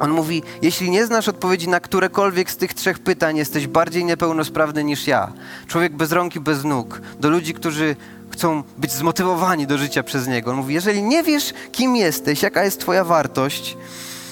on 0.00 0.10
mówi, 0.10 0.42
jeśli 0.62 0.90
nie 0.90 1.06
znasz 1.06 1.28
odpowiedzi 1.28 1.68
na 1.68 1.80
którekolwiek 1.80 2.50
z 2.50 2.56
tych 2.56 2.74
trzech 2.74 2.98
pytań, 2.98 3.36
jesteś 3.36 3.66
bardziej 3.66 4.04
niepełnosprawny 4.04 4.84
niż 4.84 5.06
ja. 5.06 5.32
Człowiek 5.66 5.96
bez 5.96 6.12
rąk 6.12 6.36
i 6.36 6.40
bez 6.40 6.64
nóg. 6.64 7.00
Do 7.20 7.30
ludzi, 7.30 7.54
którzy 7.54 7.96
chcą 8.30 8.62
być 8.78 8.92
zmotywowani 8.92 9.66
do 9.66 9.78
życia 9.78 10.02
przez 10.02 10.26
niego. 10.26 10.50
On 10.50 10.56
mówi, 10.56 10.74
jeżeli 10.74 11.02
nie 11.02 11.22
wiesz, 11.22 11.54
kim 11.72 11.96
jesteś, 11.96 12.42
jaka 12.42 12.64
jest 12.64 12.80
twoja 12.80 13.04
wartość, 13.04 13.76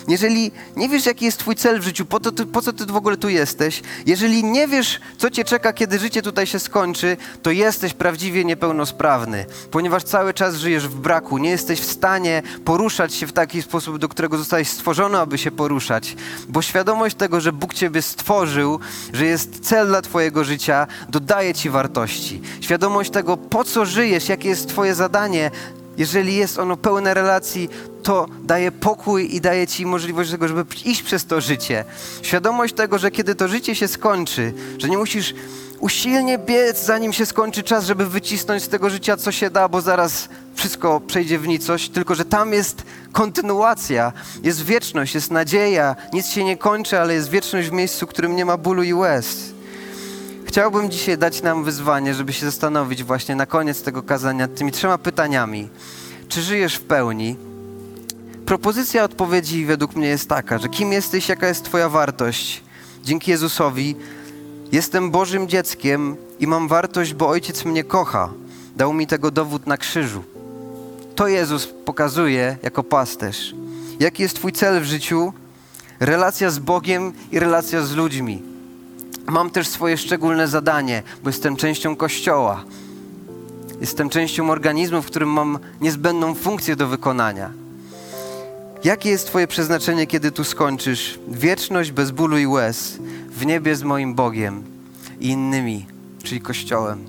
jeżeli 0.08 0.52
nie 0.76 0.88
wiesz, 0.88 1.06
jaki 1.06 1.24
jest 1.24 1.38
Twój 1.38 1.54
cel 1.54 1.80
w 1.80 1.84
życiu, 1.84 2.06
po, 2.06 2.20
to, 2.20 2.46
po 2.52 2.62
co 2.62 2.72
Ty 2.72 2.86
w 2.86 2.96
ogóle 2.96 3.16
tu 3.16 3.28
jesteś, 3.28 3.82
jeżeli 4.06 4.44
nie 4.44 4.68
wiesz, 4.68 5.00
co 5.18 5.30
Cię 5.30 5.44
czeka, 5.44 5.72
kiedy 5.72 5.98
życie 5.98 6.22
tutaj 6.22 6.46
się 6.46 6.58
skończy, 6.58 7.16
to 7.42 7.50
jesteś 7.50 7.94
prawdziwie 7.94 8.44
niepełnosprawny, 8.44 9.46
ponieważ 9.70 10.04
cały 10.04 10.34
czas 10.34 10.56
żyjesz 10.56 10.88
w 10.88 10.94
braku, 10.94 11.38
nie 11.38 11.50
jesteś 11.50 11.80
w 11.80 11.92
stanie 11.92 12.42
poruszać 12.64 13.14
się 13.14 13.26
w 13.26 13.32
taki 13.32 13.62
sposób, 13.62 13.98
do 13.98 14.08
którego 14.08 14.38
zostałeś 14.38 14.68
stworzony, 14.68 15.18
aby 15.18 15.38
się 15.38 15.50
poruszać, 15.50 16.16
bo 16.48 16.62
świadomość 16.62 17.16
tego, 17.16 17.40
że 17.40 17.52
Bóg 17.52 17.74
Ciebie 17.74 18.02
stworzył, 18.02 18.80
że 19.12 19.26
jest 19.26 19.60
cel 19.60 19.86
dla 19.86 20.02
Twojego 20.02 20.44
życia, 20.44 20.86
dodaje 21.08 21.54
Ci 21.54 21.70
wartości. 21.70 22.40
Świadomość 22.60 23.10
tego, 23.10 23.36
po 23.36 23.64
co 23.64 23.84
żyjesz, 23.84 24.28
jakie 24.28 24.48
jest 24.48 24.68
Twoje 24.68 24.94
zadanie, 24.94 25.50
jeżeli 25.96 26.36
jest 26.36 26.58
ono 26.58 26.76
pełne 26.76 27.14
relacji, 27.14 27.68
to 28.02 28.26
daje 28.44 28.72
pokój 28.72 29.34
i 29.34 29.40
daje 29.40 29.66
ci 29.66 29.86
możliwość 29.86 30.30
tego, 30.30 30.48
żeby 30.48 30.64
iść 30.84 31.02
przez 31.02 31.26
to 31.26 31.40
życie. 31.40 31.84
Świadomość 32.22 32.74
tego, 32.74 32.98
że 32.98 33.10
kiedy 33.10 33.34
to 33.34 33.48
życie 33.48 33.74
się 33.74 33.88
skończy, 33.88 34.54
że 34.78 34.88
nie 34.88 34.98
musisz 34.98 35.34
usilnie 35.80 36.38
biec, 36.38 36.84
zanim 36.84 37.12
się 37.12 37.26
skończy 37.26 37.62
czas, 37.62 37.86
żeby 37.86 38.06
wycisnąć 38.06 38.62
z 38.62 38.68
tego 38.68 38.90
życia, 38.90 39.16
co 39.16 39.32
się 39.32 39.50
da, 39.50 39.68
bo 39.68 39.80
zaraz 39.80 40.28
wszystko 40.54 41.00
przejdzie 41.00 41.38
w 41.38 41.48
nicość, 41.48 41.88
tylko 41.88 42.14
że 42.14 42.24
tam 42.24 42.52
jest 42.52 42.82
kontynuacja, 43.12 44.12
jest 44.42 44.64
wieczność, 44.64 45.14
jest 45.14 45.30
nadzieja, 45.30 45.96
nic 46.12 46.26
się 46.26 46.44
nie 46.44 46.56
kończy, 46.56 47.00
ale 47.00 47.14
jest 47.14 47.30
wieczność 47.30 47.68
w 47.68 47.72
miejscu, 47.72 48.06
w 48.06 48.08
którym 48.08 48.36
nie 48.36 48.44
ma 48.44 48.56
bólu 48.56 48.82
i 48.82 48.94
łez. 48.94 49.52
Chciałbym 50.52 50.90
dzisiaj 50.90 51.18
dać 51.18 51.42
nam 51.42 51.64
wyzwanie, 51.64 52.14
żeby 52.14 52.32
się 52.32 52.46
zastanowić 52.46 53.04
właśnie 53.04 53.36
na 53.36 53.46
koniec 53.46 53.82
tego 53.82 54.02
kazania 54.02 54.48
tymi 54.48 54.72
trzema 54.72 54.98
pytaniami. 54.98 55.68
Czy 56.28 56.42
żyjesz 56.42 56.74
w 56.74 56.80
pełni? 56.80 57.36
Propozycja 58.46 59.04
odpowiedzi 59.04 59.64
według 59.64 59.96
mnie 59.96 60.08
jest 60.08 60.28
taka, 60.28 60.58
że 60.58 60.68
kim 60.68 60.92
jesteś, 60.92 61.28
jaka 61.28 61.48
jest 61.48 61.64
Twoja 61.64 61.88
wartość? 61.88 62.62
Dzięki 63.04 63.30
Jezusowi 63.30 63.96
jestem 64.72 65.10
Bożym 65.10 65.48
dzieckiem 65.48 66.16
i 66.40 66.46
mam 66.46 66.68
wartość, 66.68 67.14
bo 67.14 67.28
Ojciec 67.28 67.64
mnie 67.64 67.84
kocha. 67.84 68.28
Dał 68.76 68.92
mi 68.92 69.06
tego 69.06 69.30
dowód 69.30 69.66
na 69.66 69.76
krzyżu. 69.76 70.24
To 71.14 71.28
Jezus 71.28 71.66
pokazuje 71.66 72.56
jako 72.62 72.82
pasterz. 72.84 73.54
Jaki 74.00 74.22
jest 74.22 74.36
Twój 74.36 74.52
cel 74.52 74.80
w 74.80 74.84
życiu? 74.84 75.32
Relacja 76.00 76.50
z 76.50 76.58
Bogiem 76.58 77.12
i 77.30 77.38
relacja 77.38 77.82
z 77.82 77.94
ludźmi. 77.94 78.51
Mam 79.32 79.50
też 79.50 79.68
swoje 79.68 79.96
szczególne 79.96 80.48
zadanie, 80.48 81.02
bo 81.22 81.28
jestem 81.30 81.56
częścią 81.56 81.96
Kościoła. 81.96 82.64
Jestem 83.80 84.10
częścią 84.10 84.50
organizmu, 84.50 85.02
w 85.02 85.06
którym 85.06 85.28
mam 85.28 85.58
niezbędną 85.80 86.34
funkcję 86.34 86.76
do 86.76 86.88
wykonania. 86.88 87.50
Jakie 88.84 89.10
jest 89.10 89.26
Twoje 89.26 89.46
przeznaczenie, 89.46 90.06
kiedy 90.06 90.30
tu 90.32 90.44
skończysz? 90.44 91.18
Wieczność 91.28 91.92
bez 91.92 92.10
bólu 92.10 92.38
i 92.38 92.46
łez 92.46 92.98
w 93.28 93.46
niebie 93.46 93.76
z 93.76 93.82
moim 93.82 94.14
Bogiem 94.14 94.62
i 95.20 95.28
innymi, 95.28 95.86
czyli 96.22 96.40
Kościołem. 96.40 97.04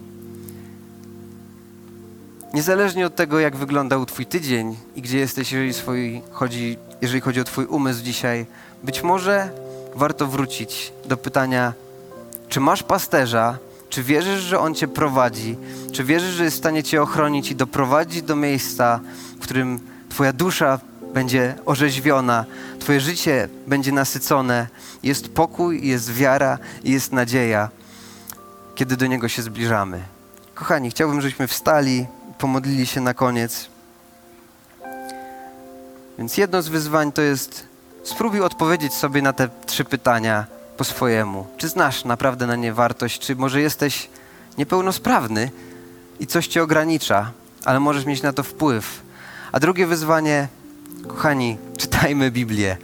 Niezależnie 2.54 3.06
od 3.06 3.16
tego, 3.16 3.40
jak 3.40 3.56
wyglądał 3.56 4.06
Twój 4.06 4.26
tydzień 4.26 4.76
i 4.96 5.02
gdzie 5.02 5.18
jesteś, 5.18 5.52
jeżeli, 5.52 5.74
swój, 5.74 6.22
chodzi, 6.32 6.78
jeżeli 7.02 7.22
chodzi 7.22 7.42
o 7.42 7.44
Twój 7.44 7.66
umysł 7.66 8.04
dzisiaj, 8.04 8.46
być 8.84 9.04
może 9.04 9.50
warto 9.96 10.28
wrócić 10.28 10.94
do 11.06 11.18
pytania, 11.18 11.74
czy 12.54 12.60
masz 12.60 12.84
pasterza, 12.84 13.58
czy 13.90 14.04
wierzysz, 14.04 14.42
że 14.42 14.60
on 14.60 14.76
cię 14.76 14.88
prowadzi, 14.88 15.58
czy 15.92 16.04
wierzysz, 16.04 16.34
że 16.36 16.44
jest 16.44 16.56
w 16.56 16.60
stanie 16.60 16.84
cię 16.84 17.02
ochronić 17.02 17.52
i 17.52 17.56
doprowadzić 17.56 18.22
do 18.22 18.36
miejsca, 18.36 19.00
w 19.40 19.44
którym 19.44 19.80
Twoja 20.10 20.34
dusza 20.34 20.80
będzie 21.14 21.56
orzeźwiona, 21.66 22.46
Twoje 22.80 23.00
życie 23.00 23.50
będzie 23.68 23.92
nasycone, 23.92 24.68
jest 25.04 25.30
pokój, 25.30 25.88
jest 25.88 26.14
wiara 26.14 26.58
jest 26.84 27.12
nadzieja, 27.12 27.70
kiedy 28.76 28.98
do 28.98 29.08
Niego 29.08 29.28
się 29.28 29.42
zbliżamy. 29.42 30.02
Kochani, 30.56 30.90
chciałbym, 30.90 31.22
żebyśmy 31.22 31.48
wstali, 31.48 32.06
pomodlili 32.38 32.86
się 32.86 33.02
na 33.02 33.14
koniec. 33.14 33.68
Więc 36.18 36.38
jedno 36.38 36.62
z 36.62 36.68
wyzwań 36.68 37.12
to 37.12 37.22
jest 37.22 37.68
spróbuj 38.04 38.42
odpowiedzieć 38.42 38.94
sobie 38.94 39.22
na 39.22 39.34
te 39.34 39.50
trzy 39.66 39.84
pytania 39.84 40.53
po 40.78 40.84
swojemu. 40.84 41.48
Czy 41.58 41.68
znasz 41.68 42.06
naprawdę 42.06 42.48
na 42.48 42.56
nie 42.56 42.74
wartość, 42.74 43.20
czy 43.20 43.36
może 43.36 43.62
jesteś 43.62 44.10
niepełnosprawny 44.58 45.52
i 46.20 46.28
coś 46.28 46.48
cię 46.48 46.64
ogranicza, 46.64 47.32
ale 47.66 47.80
możesz 47.80 48.06
mieć 48.06 48.22
na 48.22 48.34
to 48.34 48.44
wpływ. 48.44 49.02
A 49.52 49.60
drugie 49.60 49.88
wyzwanie, 49.88 50.48
kochani, 51.08 51.58
czytajmy 51.78 52.32
Biblię. 52.32 52.78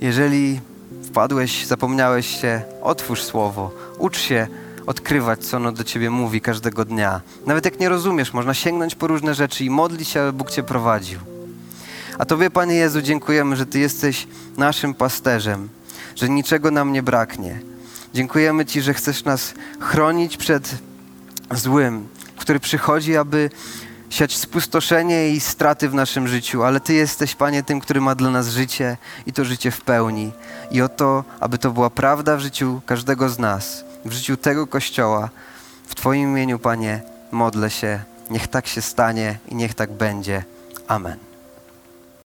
Jeżeli 0.00 0.60
wpadłeś, 1.04 1.66
zapomniałeś 1.66 2.40
się, 2.40 2.62
otwórz 2.82 3.22
słowo, 3.22 3.70
ucz 3.98 4.18
się 4.18 4.46
odkrywać, 4.86 5.44
co 5.44 5.56
ono 5.56 5.72
do 5.72 5.84
ciebie 5.84 6.10
mówi 6.10 6.40
każdego 6.40 6.84
dnia. 6.84 7.20
Nawet 7.46 7.64
jak 7.64 7.80
nie 7.80 7.88
rozumiesz, 7.88 8.32
można 8.32 8.54
sięgnąć 8.54 8.94
po 8.94 9.06
różne 9.06 9.34
rzeczy 9.34 9.64
i 9.64 9.70
modlić 9.70 10.08
się, 10.08 10.20
aby 10.20 10.32
Bóg 10.32 10.50
cię 10.50 10.62
prowadził. 10.62 11.18
A 12.18 12.24
Tobie, 12.24 12.50
Panie 12.50 12.74
Jezu, 12.74 13.02
dziękujemy, 13.02 13.56
że 13.56 13.66
Ty 13.66 13.78
jesteś 13.78 14.26
naszym 14.56 14.94
pasterzem, 14.94 15.68
że 16.16 16.28
niczego 16.28 16.70
nam 16.70 16.92
nie 16.92 17.02
braknie. 17.02 17.60
Dziękujemy 18.14 18.66
Ci, 18.66 18.82
że 18.82 18.94
chcesz 18.94 19.24
nas 19.24 19.54
chronić 19.80 20.36
przed 20.36 20.74
złym, 21.50 22.08
który 22.36 22.60
przychodzi, 22.60 23.16
aby 23.16 23.50
siać 24.10 24.36
spustoszenie 24.36 25.28
i 25.28 25.40
straty 25.40 25.88
w 25.88 25.94
naszym 25.94 26.28
życiu, 26.28 26.62
ale 26.62 26.80
Ty 26.80 26.94
jesteś, 26.94 27.34
Panie, 27.34 27.62
tym, 27.62 27.80
który 27.80 28.00
ma 28.00 28.14
dla 28.14 28.30
nas 28.30 28.48
życie 28.48 28.96
i 29.26 29.32
to 29.32 29.44
życie 29.44 29.70
w 29.70 29.80
pełni. 29.80 30.32
I 30.70 30.82
o 30.82 30.88
to, 30.88 31.24
aby 31.40 31.58
to 31.58 31.70
była 31.70 31.90
prawda 31.90 32.36
w 32.36 32.40
życiu 32.40 32.80
każdego 32.86 33.28
z 33.28 33.38
nas, 33.38 33.84
w 34.04 34.12
życiu 34.12 34.36
tego 34.36 34.66
Kościoła. 34.66 35.30
W 35.86 35.94
Twoim 35.94 36.30
imieniu, 36.30 36.58
Panie, 36.58 37.02
modlę 37.32 37.70
się. 37.70 38.00
Niech 38.30 38.48
tak 38.48 38.66
się 38.66 38.82
stanie 38.82 39.38
i 39.48 39.54
niech 39.54 39.74
tak 39.74 39.92
będzie. 39.92 40.44
Amen. 40.88 41.33